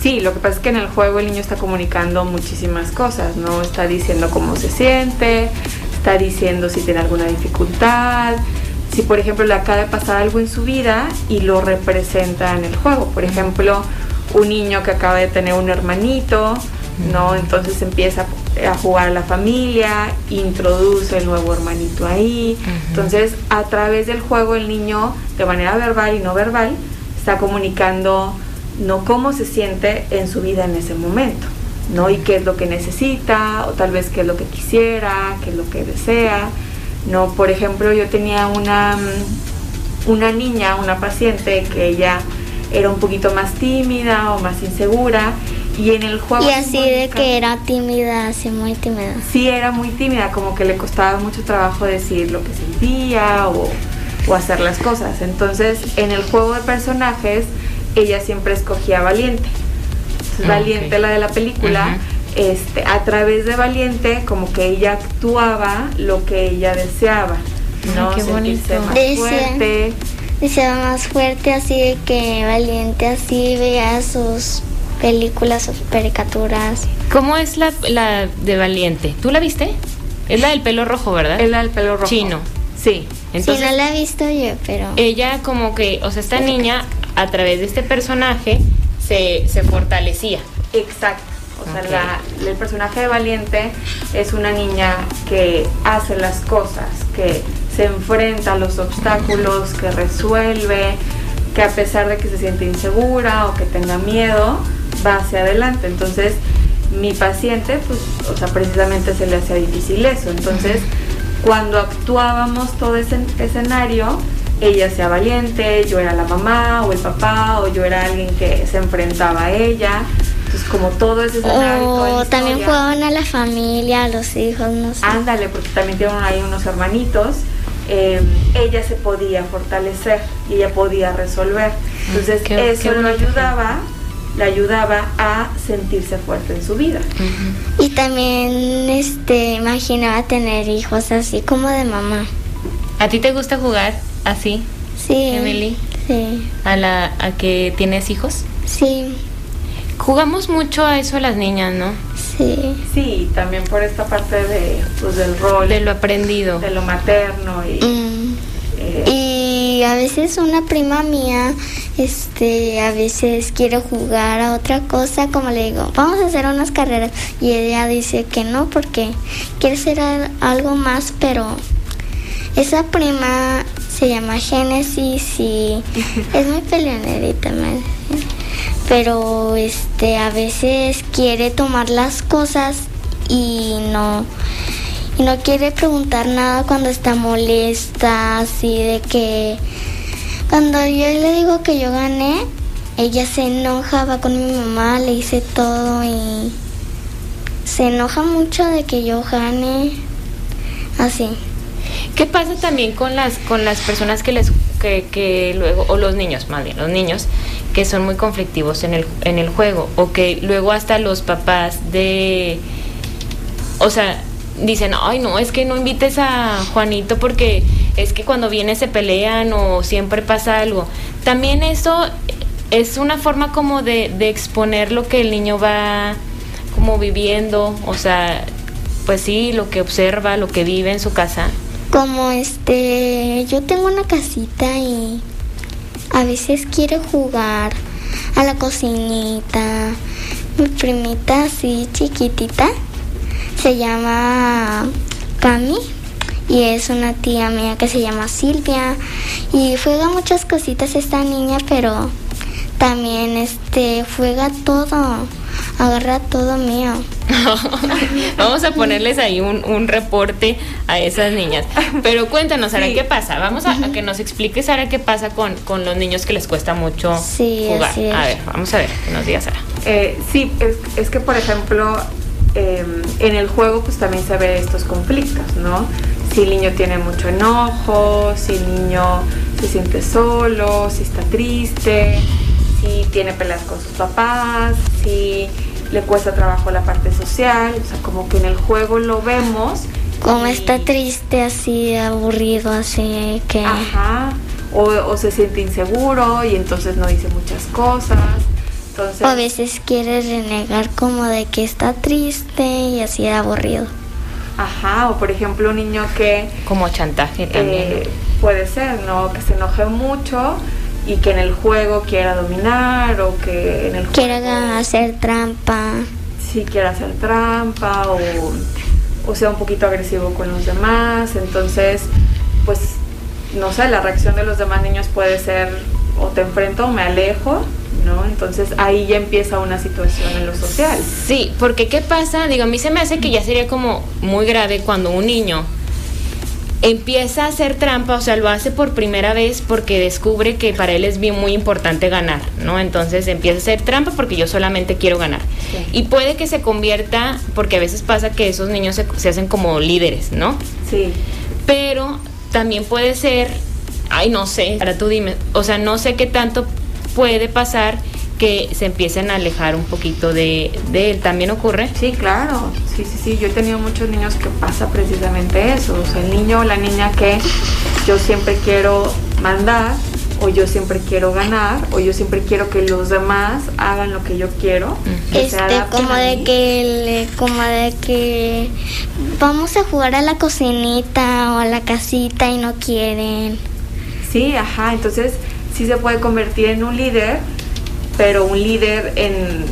Sí, 0.00 0.20
lo 0.20 0.32
que 0.32 0.40
pasa 0.40 0.56
es 0.56 0.60
que 0.60 0.68
en 0.68 0.76
el 0.76 0.88
juego 0.88 1.18
el 1.18 1.26
niño 1.26 1.40
está 1.40 1.56
comunicando 1.56 2.24
muchísimas 2.24 2.90
cosas, 2.92 3.36
¿no? 3.36 3.62
Está 3.62 3.86
diciendo 3.86 4.28
cómo 4.30 4.54
se 4.56 4.70
siente, 4.70 5.48
está 5.94 6.18
diciendo 6.18 6.68
si 6.68 6.82
tiene 6.82 7.00
alguna 7.00 7.24
dificultad, 7.24 8.34
si 8.94 9.02
por 9.02 9.18
ejemplo 9.18 9.44
le 9.44 9.54
acaba 9.54 9.78
de 9.78 9.86
pasar 9.86 10.16
algo 10.18 10.38
en 10.38 10.48
su 10.48 10.64
vida 10.64 11.08
y 11.28 11.40
lo 11.40 11.60
representa 11.60 12.56
en 12.56 12.64
el 12.64 12.76
juego. 12.76 13.06
Por 13.06 13.24
ejemplo, 13.24 13.82
un 14.34 14.48
niño 14.48 14.82
que 14.82 14.92
acaba 14.92 15.16
de 15.16 15.28
tener 15.28 15.54
un 15.54 15.68
hermanito, 15.68 16.54
¿no? 17.12 17.34
Entonces 17.34 17.80
empieza 17.82 18.26
a 18.66 18.74
jugar 18.76 19.08
a 19.08 19.10
la 19.10 19.22
familia, 19.22 20.12
introduce 20.30 21.18
el 21.18 21.26
nuevo 21.26 21.52
hermanito 21.52 22.06
ahí. 22.06 22.56
Entonces, 22.88 23.34
a 23.50 23.64
través 23.64 24.06
del 24.06 24.20
juego 24.20 24.54
el 24.54 24.68
niño, 24.68 25.14
de 25.36 25.44
manera 25.44 25.76
verbal 25.76 26.14
y 26.14 26.20
no 26.20 26.32
verbal, 26.32 26.76
está 27.18 27.38
comunicando 27.38 28.34
no 28.80 29.04
cómo 29.04 29.32
se 29.32 29.44
siente 29.44 30.04
en 30.10 30.28
su 30.28 30.40
vida 30.42 30.64
en 30.64 30.74
ese 30.76 30.94
momento, 30.94 31.46
¿no? 31.94 32.10
Y 32.10 32.18
qué 32.18 32.36
es 32.36 32.44
lo 32.44 32.56
que 32.56 32.66
necesita, 32.66 33.66
o 33.68 33.72
tal 33.72 33.90
vez 33.90 34.08
qué 34.10 34.20
es 34.22 34.26
lo 34.26 34.36
que 34.36 34.44
quisiera, 34.44 35.36
qué 35.42 35.50
es 35.50 35.56
lo 35.56 35.68
que 35.70 35.84
desea, 35.84 36.48
¿no? 37.10 37.28
Por 37.34 37.50
ejemplo, 37.50 37.92
yo 37.92 38.06
tenía 38.08 38.46
una, 38.48 38.96
mm, 38.96 40.10
una 40.10 40.32
niña, 40.32 40.76
una 40.76 40.98
paciente 40.98 41.64
que 41.72 41.86
ella 41.86 42.18
era 42.72 42.90
un 42.90 42.98
poquito 42.98 43.32
más 43.32 43.52
tímida 43.54 44.32
o 44.32 44.40
más 44.40 44.62
insegura 44.62 45.32
y 45.78 45.90
en 45.90 46.02
el 46.02 46.20
juego 46.20 46.44
Y 46.46 46.50
así 46.50 46.78
de 46.78 47.08
que 47.08 47.36
era 47.36 47.58
tímida, 47.58 48.28
así 48.28 48.50
muy 48.50 48.74
tímida. 48.74 49.14
sí 49.30 49.48
era 49.48 49.70
muy 49.72 49.88
tímida, 49.90 50.32
como 50.32 50.54
que 50.54 50.64
le 50.64 50.76
costaba 50.76 51.18
mucho 51.18 51.42
trabajo 51.42 51.84
decir 51.84 52.30
lo 52.30 52.42
que 52.42 52.52
sentía 52.52 53.48
o, 53.48 53.68
o 54.26 54.34
hacer 54.34 54.60
las 54.60 54.78
cosas. 54.78 55.22
Entonces, 55.22 55.78
en 55.96 56.10
el 56.12 56.22
juego 56.24 56.54
de 56.54 56.60
personajes, 56.62 57.44
ella 57.96 58.20
siempre 58.20 58.54
escogía 58.54 59.00
Valiente. 59.02 59.48
Entonces, 60.22 60.44
Ah, 60.44 60.48
Valiente, 60.48 60.98
la 60.98 61.08
de 61.10 61.18
la 61.18 61.28
película, 61.28 61.96
este, 62.36 62.84
a 62.84 63.04
través 63.04 63.46
de 63.46 63.56
Valiente, 63.56 64.22
como 64.26 64.52
que 64.52 64.66
ella 64.68 64.92
actuaba 64.92 65.88
lo 65.96 66.24
que 66.24 66.48
ella 66.50 66.74
deseaba. 66.74 67.36
¿no? 67.94 68.10
Ay, 68.10 68.14
qué 68.16 68.22
Sentirse 68.22 68.78
bonito. 68.78 68.86
más 68.86 68.94
Decía- 68.94 69.16
fuerte. 69.16 69.92
Va 70.58 70.74
más 70.74 71.08
fuerte, 71.08 71.54
así 71.54 71.80
de 71.80 71.96
que 72.04 72.44
valiente, 72.44 73.06
así 73.06 73.56
veía 73.56 74.02
sus 74.02 74.62
películas, 75.00 75.62
sus 75.62 75.76
caricaturas. 75.90 76.82
¿Cómo 77.10 77.36
es 77.38 77.56
la, 77.56 77.72
la 77.88 78.26
de 78.42 78.56
Valiente? 78.58 79.14
¿Tú 79.22 79.30
la 79.30 79.40
viste? 79.40 79.70
Es 80.28 80.40
la 80.40 80.48
del 80.50 80.60
pelo 80.60 80.84
rojo, 80.84 81.12
¿verdad? 81.12 81.40
Es 81.40 81.48
la 81.48 81.58
del 81.58 81.70
pelo 81.70 81.96
rojo. 81.96 82.06
Chino. 82.08 82.40
Sí. 82.78 83.06
Entonces, 83.32 83.64
sí, 83.64 83.70
no 83.70 83.76
la 83.78 83.88
he 83.88 83.98
visto 84.00 84.28
yo, 84.28 84.54
pero... 84.66 84.88
ella 84.96 85.40
como 85.42 85.74
que, 85.74 86.00
o 86.02 86.10
sea, 86.10 86.20
esta 86.20 86.40
niña 86.40 86.84
a 87.16 87.26
través 87.30 87.58
de 87.60 87.66
este 87.66 87.82
personaje 87.82 88.60
se, 89.04 89.46
se 89.48 89.62
fortalecía. 89.62 90.38
Exacto. 90.72 91.22
O 91.60 91.72
sea, 91.72 91.82
la- 91.90 92.20
el 92.50 92.54
personaje 92.56 93.00
de 93.00 93.08
Valiente 93.08 93.72
es 94.14 94.32
una 94.34 94.52
niña 94.52 94.94
que 95.28 95.66
hace 95.84 96.16
las 96.16 96.40
cosas, 96.40 96.84
que 97.14 97.42
se 97.74 97.84
enfrenta 97.86 98.52
a 98.52 98.58
los 98.58 98.78
obstáculos, 98.78 99.70
que 99.74 99.90
resuelve, 99.90 100.96
que 101.54 101.62
a 101.62 101.68
pesar 101.70 102.08
de 102.08 102.18
que 102.18 102.28
se 102.28 102.36
siente 102.38 102.66
insegura 102.66 103.46
o 103.46 103.54
que 103.54 103.64
tenga 103.64 103.96
miedo, 103.98 104.60
va 105.04 105.16
hacia 105.16 105.40
adelante. 105.40 105.86
Entonces, 105.86 106.34
mi 107.00 107.12
paciente, 107.14 107.78
pues, 107.86 107.98
o 108.30 108.36
sea, 108.36 108.48
precisamente 108.48 109.14
se 109.14 109.26
le 109.26 109.36
hacía 109.36 109.56
difícil 109.56 110.04
eso. 110.04 110.30
Entonces, 110.30 110.82
cuando 111.42 111.78
actuábamos 111.78 112.76
todo 112.78 112.96
ese 112.96 113.18
escenario, 113.38 114.18
ella 114.60 114.90
sea 114.90 115.08
valiente, 115.08 115.84
yo 115.88 115.98
era 115.98 116.12
la 116.14 116.24
mamá 116.24 116.84
o 116.86 116.92
el 116.92 116.98
papá, 116.98 117.60
o 117.60 117.68
yo 117.68 117.84
era 117.84 118.04
alguien 118.04 118.28
que 118.36 118.66
se 118.66 118.78
enfrentaba 118.78 119.44
a 119.46 119.50
ella. 119.52 120.02
Entonces, 120.46 120.68
como 120.70 120.88
todo 120.90 121.22
ese 121.24 121.38
escenario. 121.38 121.88
O 121.90 122.18
la 122.20 122.24
también 122.24 122.58
jugaban 122.62 123.02
a 123.02 123.10
la 123.10 123.24
familia, 123.24 124.04
a 124.04 124.08
los 124.08 124.34
hijos, 124.36 124.68
no 124.70 124.94
sé. 124.94 125.00
Ándale, 125.04 125.48
porque 125.48 125.68
también 125.70 125.98
tienen 125.98 126.16
ahí 126.22 126.40
unos 126.42 126.64
hermanitos. 126.66 127.36
eh, 127.88 128.20
ella 128.54 128.82
se 128.82 128.96
podía 128.96 129.44
fortalecer 129.44 130.20
y 130.50 130.54
ella 130.54 130.70
podía 130.70 131.12
resolver. 131.12 131.70
Entonces, 132.08 132.42
Qué- 132.42 132.72
eso 132.72 132.82
qué 132.82 132.90
lo 132.90 133.02
bonito. 133.02 133.24
ayudaba, 133.26 133.76
le 134.36 134.42
ayudaba 134.44 135.06
a 135.18 135.48
sentirse 135.64 136.18
fuerte 136.18 136.54
en 136.56 136.64
su 136.64 136.74
vida. 136.74 136.98
Y 137.78 137.90
también 137.90 138.90
este 138.90 139.52
imaginaba 139.54 140.24
tener 140.24 140.68
hijos 140.68 141.12
así 141.12 141.42
como 141.42 141.68
de 141.68 141.84
mamá. 141.84 142.26
¿A 142.98 143.08
ti 143.08 143.20
te 143.20 143.32
gusta 143.32 143.56
jugar 143.58 143.94
así, 144.30 144.62
Sí. 145.06 145.14
Emily? 145.34 145.76
Sí. 146.06 146.48
A 146.64 146.76
la 146.76 147.12
a 147.18 147.32
que 147.32 147.72
tienes 147.76 148.10
hijos. 148.10 148.42
Sí. 148.66 149.14
Jugamos 149.98 150.48
mucho 150.48 150.84
a 150.84 150.98
eso 150.98 151.18
las 151.20 151.36
niñas, 151.36 151.72
¿no? 151.74 151.92
Sí. 152.36 152.74
Sí, 152.94 153.30
también 153.34 153.64
por 153.64 153.82
esta 153.82 154.04
parte 154.06 154.36
de, 154.46 154.82
pues, 155.00 155.16
del 155.16 155.38
rol, 155.38 155.68
De 155.68 155.80
lo 155.80 155.90
aprendido. 155.92 156.58
de 156.60 156.70
lo 156.70 156.82
materno 156.82 157.62
y... 157.66 157.82
Mm. 157.84 158.36
eh, 158.78 159.04
Y 159.10 159.82
a 159.84 159.94
veces 159.94 160.36
una 160.38 160.62
prima 160.66 161.02
mía, 161.02 161.54
este, 161.98 162.80
a 162.80 162.92
veces 162.92 163.52
quiere 163.52 163.78
jugar 163.78 164.40
a 164.40 164.54
otra 164.54 164.80
cosa, 164.80 165.28
como 165.28 165.50
le 165.50 165.70
digo, 165.70 165.90
vamos 165.94 166.18
a 166.20 166.26
hacer 166.26 166.44
unas 166.46 166.70
carreras. 166.72 167.10
Y 167.40 167.52
ella 167.52 167.86
dice 167.86 168.24
que 168.24 168.44
no, 168.44 168.68
porque 168.70 169.10
quiere 169.60 169.76
hacer 169.76 170.00
al- 170.00 170.30
algo 170.40 170.74
más, 170.76 171.12
pero 171.18 171.46
esa 172.54 172.84
prima 172.84 173.64
se 173.98 174.08
llama 174.08 174.38
Génesis 174.38 175.40
y 175.40 175.82
es 176.34 176.46
muy 176.46 176.60
peleonerita, 176.60 177.50
dice. 177.50 178.26
pero 178.88 179.56
este, 179.56 180.18
a 180.18 180.28
veces 180.30 181.02
quiere 181.12 181.50
tomar 181.50 181.88
las 181.88 182.22
cosas 182.22 182.76
y 183.28 183.74
no 183.92 184.24
y 185.18 185.22
no 185.22 185.38
quiere 185.38 185.72
preguntar 185.72 186.26
nada 186.26 186.64
cuando 186.64 186.90
está 186.90 187.14
molesta, 187.14 188.38
así 188.38 188.76
de 188.76 189.00
que 189.00 189.56
Cuando 190.50 190.78
yo 190.86 191.06
le 191.06 191.34
digo 191.34 191.62
que 191.62 191.80
yo 191.80 191.90
gané, 191.90 192.44
ella 192.98 193.26
se 193.26 193.42
enojaba 193.42 194.20
con 194.20 194.36
mi 194.36 194.52
mamá, 194.52 194.98
le 194.98 195.14
hice 195.14 195.40
todo 195.40 196.04
y 196.04 196.52
se 197.64 197.88
enoja 197.88 198.22
mucho 198.22 198.64
de 198.66 198.84
que 198.84 199.04
yo 199.04 199.22
gane 199.22 199.92
así. 200.98 201.30
¿Qué 202.16 202.24
pasa 202.24 202.54
también 202.54 202.92
con 202.92 203.14
las 203.14 203.36
con 203.38 203.66
las 203.66 203.80
personas 203.80 204.22
que 204.22 204.32
les 204.32 204.50
que, 204.80 205.04
que 205.10 205.54
luego 205.54 205.84
o 205.88 205.98
los 205.98 206.14
niños, 206.14 206.48
más 206.48 206.64
bien 206.64 206.78
los 206.78 206.88
niños 206.88 207.26
que 207.74 207.84
son 207.84 208.04
muy 208.06 208.14
conflictivos 208.14 208.84
en 208.84 208.94
el 208.94 209.06
en 209.24 209.38
el 209.38 209.50
juego 209.50 209.90
o 209.96 210.12
que 210.12 210.38
luego 210.40 210.72
hasta 210.72 210.98
los 210.98 211.20
papás 211.20 211.92
de 211.92 212.58
o 213.78 213.90
sea, 213.90 214.22
dicen, 214.62 214.92
"Ay, 214.98 215.18
no, 215.18 215.38
es 215.38 215.52
que 215.52 215.66
no 215.66 215.76
invites 215.76 216.16
a 216.18 216.64
Juanito 216.72 217.18
porque 217.18 217.62
es 217.98 218.14
que 218.14 218.24
cuando 218.24 218.48
viene 218.48 218.74
se 218.76 218.88
pelean 218.88 219.52
o 219.52 219.82
siempre 219.82 220.22
pasa 220.22 220.60
algo." 220.60 220.88
También 221.22 221.62
eso 221.62 222.06
es 222.70 222.96
una 222.96 223.18
forma 223.18 223.52
como 223.52 223.82
de, 223.82 224.10
de 224.16 224.30
exponer 224.30 224.90
lo 224.90 225.06
que 225.06 225.20
el 225.20 225.30
niño 225.30 225.58
va 225.58 226.14
como 226.74 226.98
viviendo, 226.98 227.74
o 227.86 227.94
sea, 227.94 228.44
pues 229.04 229.20
sí, 229.20 229.52
lo 229.52 229.68
que 229.68 229.82
observa, 229.82 230.36
lo 230.38 230.48
que 230.48 230.64
vive 230.64 230.92
en 230.92 231.00
su 231.00 231.12
casa. 231.12 231.50
Como 231.96 232.30
este, 232.30 233.46
yo 233.48 233.62
tengo 233.62 233.86
una 233.86 234.02
casita 234.02 234.76
y 234.76 235.18
a 236.10 236.24
veces 236.24 236.66
quiere 236.66 236.98
jugar 236.98 237.72
a 238.34 238.44
la 238.44 238.54
cocinita. 238.56 239.92
Mi 240.58 240.68
primita 240.68 241.44
así 241.44 241.88
chiquitita 241.94 242.68
se 243.62 243.78
llama 243.78 244.90
Cami 245.40 245.78
y 246.50 246.64
es 246.64 246.90
una 246.90 247.14
tía 247.14 247.48
mía 247.48 247.78
que 247.78 247.88
se 247.88 248.02
llama 248.02 248.28
Silvia 248.28 248.94
y 249.54 249.76
juega 249.82 250.10
muchas 250.10 250.44
cositas 250.44 250.96
esta 250.96 251.24
niña, 251.24 251.56
pero 251.66 252.10
también 252.76 253.38
este 253.38 254.04
juega 254.18 254.50
todo, 254.66 255.26
agarra 255.78 256.20
todo 256.20 256.56
mío. 256.56 256.92
Vamos 258.36 258.64
a 258.64 258.70
ponerles 258.72 259.18
ahí 259.18 259.40
un, 259.40 259.64
un, 259.64 259.88
reporte 259.88 260.56
a 260.86 260.98
esas 260.98 261.32
niñas. 261.32 261.64
Pero 262.02 262.26
cuéntanos, 262.26 262.72
Sara, 262.72 262.86
Sí. 262.86 262.94
¿qué 262.94 263.04
pasa? 263.04 263.38
Vamos 263.38 263.66
a, 263.66 263.72
a 263.72 263.92
que 263.92 264.02
nos 264.02 264.20
explique, 264.20 264.62
Sara, 264.62 264.88
qué 264.88 264.98
pasa 264.98 265.30
con, 265.30 265.54
con 265.64 265.84
los 265.84 265.96
niños 265.96 266.24
que 266.26 266.32
les 266.32 266.46
cuesta 266.46 266.74
mucho 266.74 267.16
Sí, 267.18 267.66
jugar. 267.68 267.90
así 267.90 268.04
es. 268.06 268.14
A 268.14 268.20
ver, 268.26 268.38
vamos 268.46 268.72
a 268.74 268.78
ver, 268.78 268.90
que 269.04 269.10
nos 269.12 269.26
diga 269.26 269.40
Sara. 269.40 269.56
Eh, 269.84 270.18
sí, 270.32 270.50
es, 270.60 270.76
es 270.96 271.10
que 271.10 271.20
por 271.20 271.36
ejemplo, 271.36 271.96
eh, 272.54 272.84
en 273.18 273.34
el 273.34 273.48
juego 273.48 273.82
pues 273.82 273.96
también 273.98 274.24
se 274.26 274.36
ve 274.36 274.58
estos 274.58 274.84
conflictos, 274.84 275.56
¿no? 275.56 275.86
Si 276.34 276.42
el 276.42 276.50
niño 276.50 276.72
tiene 276.76 276.98
mucho 276.98 277.28
enojo, 277.28 278.34
si 278.36 278.54
el 278.54 278.74
niño 278.74 279.22
se 279.60 279.68
siente 279.68 280.02
solo, 280.02 280.90
si 280.90 281.02
está 281.02 281.22
triste, 281.22 282.18
si 282.86 283.04
tiene 283.10 283.32
peleas 283.32 283.62
con 283.62 283.80
sus 283.80 283.92
papás, 283.92 284.74
si 285.02 285.48
le 285.92 286.00
cuesta 286.02 286.34
trabajo 286.34 286.70
la 286.70 286.82
parte 286.82 287.12
social, 287.12 287.74
o 287.84 287.88
sea, 287.88 287.98
como 288.02 288.28
que 288.28 288.38
en 288.38 288.46
el 288.46 288.56
juego 288.56 288.98
lo 288.98 289.22
vemos. 289.22 289.82
Como 290.22 290.46
y- 290.46 290.50
está 290.50 290.78
triste, 290.78 291.42
así 291.42 291.94
aburrido, 291.96 292.70
así 292.72 293.42
que... 293.48 293.64
Ajá, 293.64 294.30
o, 294.74 294.82
o 294.82 295.16
se 295.16 295.30
siente 295.30 295.60
inseguro 295.60 296.44
y 296.44 296.56
entonces 296.56 296.96
no 296.96 297.06
dice 297.06 297.28
muchas 297.28 297.64
cosas. 297.72 298.18
Entonces, 298.90 299.22
O 299.22 299.26
a 299.26 299.34
veces 299.34 299.80
quiere 299.84 300.20
renegar 300.22 300.88
como 300.90 301.24
de 301.24 301.44
que 301.46 301.64
está 301.64 301.92
triste 301.92 302.62
y 302.64 303.00
así 303.02 303.26
aburrido. 303.28 303.86
Ajá, 304.56 305.10
o 305.10 305.18
por 305.18 305.30
ejemplo 305.30 305.68
un 305.70 305.76
niño 305.76 306.06
que 306.16 306.48
Como 306.66 306.88
chantaje 306.88 307.46
también. 307.46 307.82
eh, 307.82 308.08
puede 308.40 308.66
ser, 308.66 309.00
¿no? 309.02 309.30
Que 309.34 309.42
se 309.42 309.52
enoje 309.54 309.84
mucho 309.84 310.56
y 311.06 311.16
que 311.16 311.30
en 311.30 311.38
el 311.38 311.52
juego 311.52 312.02
quiera 312.02 312.34
dominar 312.34 313.20
o 313.20 313.36
que 313.38 313.88
en 313.88 313.96
el 313.96 314.06
juego 314.06 314.48
hacer 314.76 315.18
trampa. 315.20 315.92
sí 316.52 316.64
quiera 316.64 316.90
hacer 316.90 317.12
trampa 317.20 318.08
o, 318.08 318.18
o 319.26 319.34
sea 319.34 319.50
un 319.50 319.56
poquito 319.56 319.86
agresivo 319.86 320.34
con 320.34 320.48
los 320.48 320.66
demás. 320.66 321.36
Entonces, 321.36 322.02
pues, 322.64 322.80
no 323.58 323.72
sé, 323.72 323.88
la 323.88 324.00
reacción 324.00 324.34
de 324.34 324.44
los 324.44 324.58
demás 324.58 324.82
niños 324.82 325.06
puede 325.12 325.38
ser 325.38 325.68
o 326.20 326.26
te 326.28 326.40
enfrento 326.40 326.86
o 326.86 326.88
me 326.88 327.02
alejo, 327.02 327.64
¿no? 328.04 328.24
Entonces 328.24 328.70
ahí 328.78 329.06
ya 329.06 329.16
empieza 329.16 329.58
una 329.58 329.78
situación 329.78 330.30
en 330.36 330.46
lo 330.46 330.56
social. 330.56 330.98
Sí, 331.26 331.52
porque 331.58 331.88
¿qué 331.88 332.00
pasa? 332.00 332.46
Digo, 332.48 332.64
a 332.64 332.66
mí 332.66 332.78
se 332.78 332.90
me 332.90 333.00
hace 333.00 333.18
que 333.18 333.30
ya 333.30 333.42
sería 333.42 333.66
como 333.66 334.04
muy 334.22 334.46
grave 334.46 334.80
cuando 334.80 335.10
un 335.10 335.26
niño 335.26 335.64
empieza 336.82 337.44
a 337.44 337.48
hacer 337.48 337.74
trampa, 337.74 338.16
o 338.16 338.20
sea, 338.20 338.36
lo 338.36 338.48
hace 338.48 338.70
por 338.70 338.94
primera 338.94 339.34
vez 339.34 339.62
porque 339.66 339.98
descubre 339.98 340.56
que 340.56 340.72
para 340.72 340.92
él 340.92 341.04
es 341.04 341.18
bien 341.18 341.38
muy 341.38 341.52
importante 341.52 342.08
ganar, 342.08 342.40
¿no? 342.62 342.78
Entonces 342.78 343.26
empieza 343.28 343.56
a 343.56 343.60
hacer 343.60 343.82
trampa 343.82 344.12
porque 344.14 344.36
yo 344.36 344.46
solamente 344.46 344.96
quiero 344.96 345.18
ganar. 345.18 345.40
Sí. 345.70 345.78
Y 345.92 346.02
puede 346.04 346.36
que 346.36 346.46
se 346.46 346.60
convierta, 346.60 347.40
porque 347.54 347.76
a 347.76 347.80
veces 347.80 348.02
pasa 348.02 348.30
que 348.30 348.48
esos 348.48 348.68
niños 348.68 348.96
se, 348.96 349.06
se 349.16 349.28
hacen 349.28 349.46
como 349.48 349.80
líderes, 349.80 350.32
¿no? 350.32 350.58
Sí. 350.90 351.12
Pero 351.66 352.18
también 352.52 352.84
puede 352.84 353.14
ser, 353.14 353.48
ay, 354.10 354.30
no 354.30 354.46
sé, 354.46 354.76
ahora 354.78 354.96
tú 354.98 355.08
dime, 355.08 355.34
o 355.52 355.64
sea, 355.64 355.78
no 355.78 355.98
sé 355.98 356.14
qué 356.14 356.26
tanto 356.26 356.66
puede 357.14 357.48
pasar 357.48 357.98
que 358.38 358.68
se 358.74 358.86
empiecen 358.86 359.30
a 359.30 359.36
alejar 359.36 359.74
un 359.76 359.84
poquito 359.84 360.32
de, 360.32 360.70
de 360.92 361.10
él. 361.12 361.20
¿También 361.20 361.50
ocurre? 361.50 361.88
Sí, 361.98 362.12
claro. 362.12 362.70
Sí, 362.94 363.04
sí, 363.04 363.18
sí. 363.22 363.38
Yo 363.40 363.48
he 363.48 363.50
tenido 363.50 363.78
muchos 363.78 364.08
niños 364.08 364.34
que 364.34 364.48
pasa 364.60 364.88
precisamente 364.90 365.72
eso. 365.72 365.94
O 366.00 366.06
sea, 366.06 366.22
el 366.22 366.30
niño 366.30 366.60
o 366.60 366.64
la 366.64 366.76
niña 366.76 367.10
que 367.12 367.38
yo 368.06 368.18
siempre 368.18 368.56
quiero 368.64 369.12
mandar, 369.42 369.94
o 370.40 370.48
yo 370.50 370.66
siempre 370.66 371.00
quiero 371.08 371.32
ganar, 371.32 371.78
o 371.92 371.98
yo 371.98 372.12
siempre 372.12 372.40
quiero 372.42 372.68
que 372.68 372.82
los 372.82 373.08
demás 373.08 373.62
hagan 373.78 374.12
lo 374.12 374.22
que 374.22 374.36
yo 374.36 374.48
quiero. 374.60 374.96
que 375.32 375.48
se 375.48 375.56
Este, 375.56 375.82
como 375.90 376.12
de 376.14 376.42
que, 376.44 376.84
le- 377.06 377.36
como 377.36 377.62
de 377.62 377.94
que 378.02 378.68
vamos 379.40 379.76
a 379.78 379.84
jugar 379.84 380.14
a 380.14 380.20
la 380.20 380.36
cocinita 380.36 381.52
o 381.54 381.58
a 381.58 381.64
la 381.64 381.80
casita 381.80 382.50
y 382.50 382.58
no 382.58 382.74
quieren. 382.74 383.58
Sí, 384.30 384.54
ajá. 384.54 384.92
Entonces, 384.92 385.32
sí 385.74 385.86
se 385.86 385.96
puede 385.96 386.20
convertir 386.20 386.66
en 386.66 386.84
un 386.84 386.96
líder, 386.96 387.38
pero 388.16 388.44
un 388.46 388.60
líder 388.62 389.12
en 389.16 389.64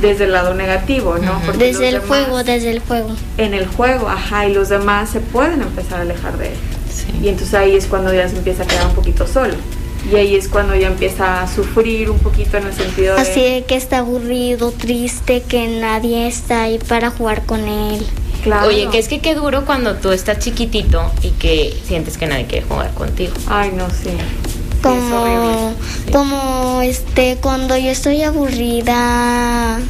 desde 0.00 0.24
el 0.24 0.32
lado 0.32 0.54
negativo, 0.54 1.16
¿no? 1.18 1.40
Porque 1.46 1.66
Desde 1.66 1.88
el 1.88 1.94
demás- 1.94 2.08
juego, 2.08 2.44
desde 2.44 2.70
el 2.72 2.80
juego. 2.80 3.10
En 3.38 3.54
el 3.54 3.66
juego, 3.66 4.08
ajá, 4.08 4.46
y 4.48 4.52
los 4.52 4.68
demás 4.68 5.10
se 5.10 5.20
pueden 5.20 5.62
empezar 5.62 6.00
a 6.00 6.02
alejar 6.02 6.36
de 6.36 6.48
él. 6.48 6.54
Y 7.22 7.28
entonces 7.28 7.54
ahí 7.54 7.74
es 7.76 7.86
cuando 7.86 8.12
ya 8.12 8.28
se 8.28 8.36
empieza 8.36 8.64
a 8.64 8.66
quedar 8.66 8.86
un 8.88 8.94
poquito 8.94 9.26
solo. 9.26 9.54
Y 10.12 10.16
ahí 10.16 10.34
es 10.36 10.48
cuando 10.48 10.74
ya 10.74 10.88
empieza 10.88 11.42
a 11.42 11.48
sufrir 11.48 12.10
un 12.10 12.18
poquito 12.18 12.58
en 12.58 12.66
el 12.66 12.74
sentido 12.74 13.14
de... 13.14 13.20
Así 13.22 13.40
de 13.40 13.64
que 13.66 13.76
está 13.76 13.98
aburrido, 13.98 14.70
triste, 14.72 15.42
que 15.48 15.66
nadie 15.68 16.26
está 16.26 16.64
ahí 16.64 16.78
para 16.78 17.10
jugar 17.10 17.46
con 17.46 17.66
él. 17.66 18.04
Claro. 18.42 18.66
Oye, 18.68 18.88
que 18.90 18.98
es 18.98 19.08
que 19.08 19.20
qué 19.20 19.34
duro 19.34 19.64
cuando 19.64 19.94
tú 19.94 20.12
estás 20.12 20.38
chiquitito 20.40 21.10
y 21.22 21.30
que 21.30 21.74
sientes 21.86 22.18
que 22.18 22.26
nadie 22.26 22.44
quiere 22.46 22.66
jugar 22.66 22.92
contigo. 22.92 23.32
Ay, 23.46 23.72
no, 23.74 23.88
sí. 23.88 24.10
Como, 24.84 25.72
como 26.12 26.82
este, 26.82 27.38
cuando 27.40 27.74
yo 27.78 27.90
estoy 27.90 28.22
aburrida, 28.22 29.80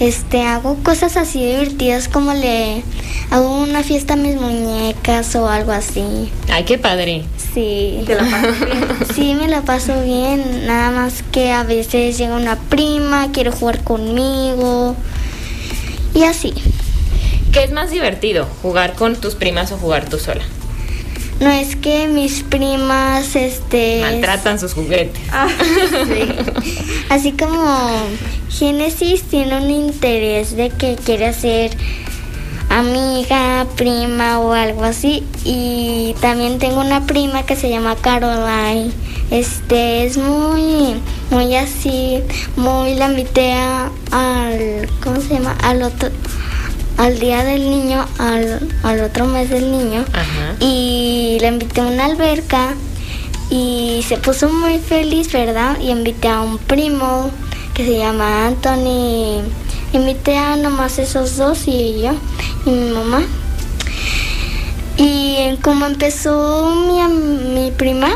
este, 0.00 0.42
hago 0.42 0.76
cosas 0.82 1.16
así 1.16 1.42
divertidas 1.42 2.08
como 2.08 2.34
le 2.34 2.82
hago 3.30 3.62
una 3.62 3.82
fiesta 3.82 4.12
a 4.12 4.16
mis 4.16 4.36
muñecas 4.36 5.34
o 5.34 5.48
algo 5.48 5.72
así. 5.72 6.30
Ay, 6.52 6.64
qué 6.64 6.76
padre. 6.76 7.24
Sí. 7.54 8.02
¿Te 8.04 8.16
la 8.16 8.20
pasas 8.20 8.60
bien? 8.60 8.88
Sí, 9.14 9.34
me 9.34 9.48
la 9.48 9.62
paso 9.62 10.02
bien, 10.02 10.66
nada 10.66 10.90
más 10.90 11.24
que 11.32 11.50
a 11.50 11.62
veces 11.62 12.18
llega 12.18 12.36
una 12.36 12.56
prima, 12.56 13.32
quiere 13.32 13.50
jugar 13.50 13.82
conmigo 13.82 14.94
y 16.14 16.24
así. 16.24 16.52
¿Qué 17.50 17.64
es 17.64 17.72
más 17.72 17.90
divertido? 17.90 18.46
¿Jugar 18.60 18.92
con 18.92 19.16
tus 19.16 19.36
primas 19.36 19.72
o 19.72 19.78
jugar 19.78 20.06
tú 20.06 20.18
sola? 20.18 20.44
No 21.40 21.50
es 21.50 21.76
que 21.76 22.08
mis 22.08 22.42
primas, 22.42 23.36
este... 23.36 24.00
Maltratan 24.02 24.58
sus 24.58 24.74
juguetes. 24.74 25.20
Ah, 25.30 25.46
Sí. 26.08 26.28
Así 27.10 27.32
como 27.32 27.88
Génesis 28.50 29.22
tiene 29.22 29.56
un 29.56 29.70
interés 29.70 30.56
de 30.56 30.70
que 30.70 30.96
quiere 30.96 31.32
ser 31.32 31.70
amiga, 32.70 33.66
prima 33.76 34.40
o 34.40 34.52
algo 34.52 34.84
así. 34.84 35.24
Y 35.44 36.14
también 36.20 36.58
tengo 36.58 36.80
una 36.80 37.06
prima 37.06 37.44
que 37.44 37.56
se 37.56 37.70
llama 37.70 37.96
Caroline. 37.96 38.90
Este 39.30 40.06
es 40.06 40.16
muy, 40.16 40.94
muy 41.30 41.54
así, 41.56 42.20
muy 42.56 42.94
la 42.94 43.10
invité 43.10 43.52
a- 43.52 43.90
al, 44.10 44.88
¿cómo 45.02 45.20
se 45.20 45.34
llama? 45.34 45.56
Al 45.62 45.82
otro, 45.82 46.08
al 46.98 47.18
día 47.18 47.44
del 47.44 47.70
niño, 47.70 48.04
al, 48.18 48.60
al 48.82 49.00
otro 49.00 49.26
mes 49.26 49.48
del 49.48 49.70
niño. 49.70 50.04
Ajá. 50.12 50.56
Y 50.60 51.38
la 51.40 51.48
invité 51.48 51.80
a 51.80 51.86
una 51.86 52.04
alberca 52.04 52.74
y 53.50 54.04
se 54.06 54.18
puso 54.18 54.50
muy 54.50 54.78
feliz, 54.78 55.32
¿verdad? 55.32 55.78
Y 55.80 55.90
invité 55.90 56.28
a 56.28 56.40
un 56.40 56.58
primo 56.58 57.30
que 57.72 57.84
se 57.84 57.96
llama 57.98 58.46
Anthony. 58.46 59.42
Invité 59.92 60.36
a 60.36 60.56
nomás 60.56 60.98
esos 60.98 61.36
dos 61.36 61.66
y 61.66 62.02
yo 62.02 62.12
y 62.66 62.70
mi 62.70 62.90
mamá. 62.90 63.22
Y 64.96 65.56
como 65.62 65.86
empezó 65.86 66.74
mi, 66.74 67.00
mi 67.54 67.70
prima 67.70 68.10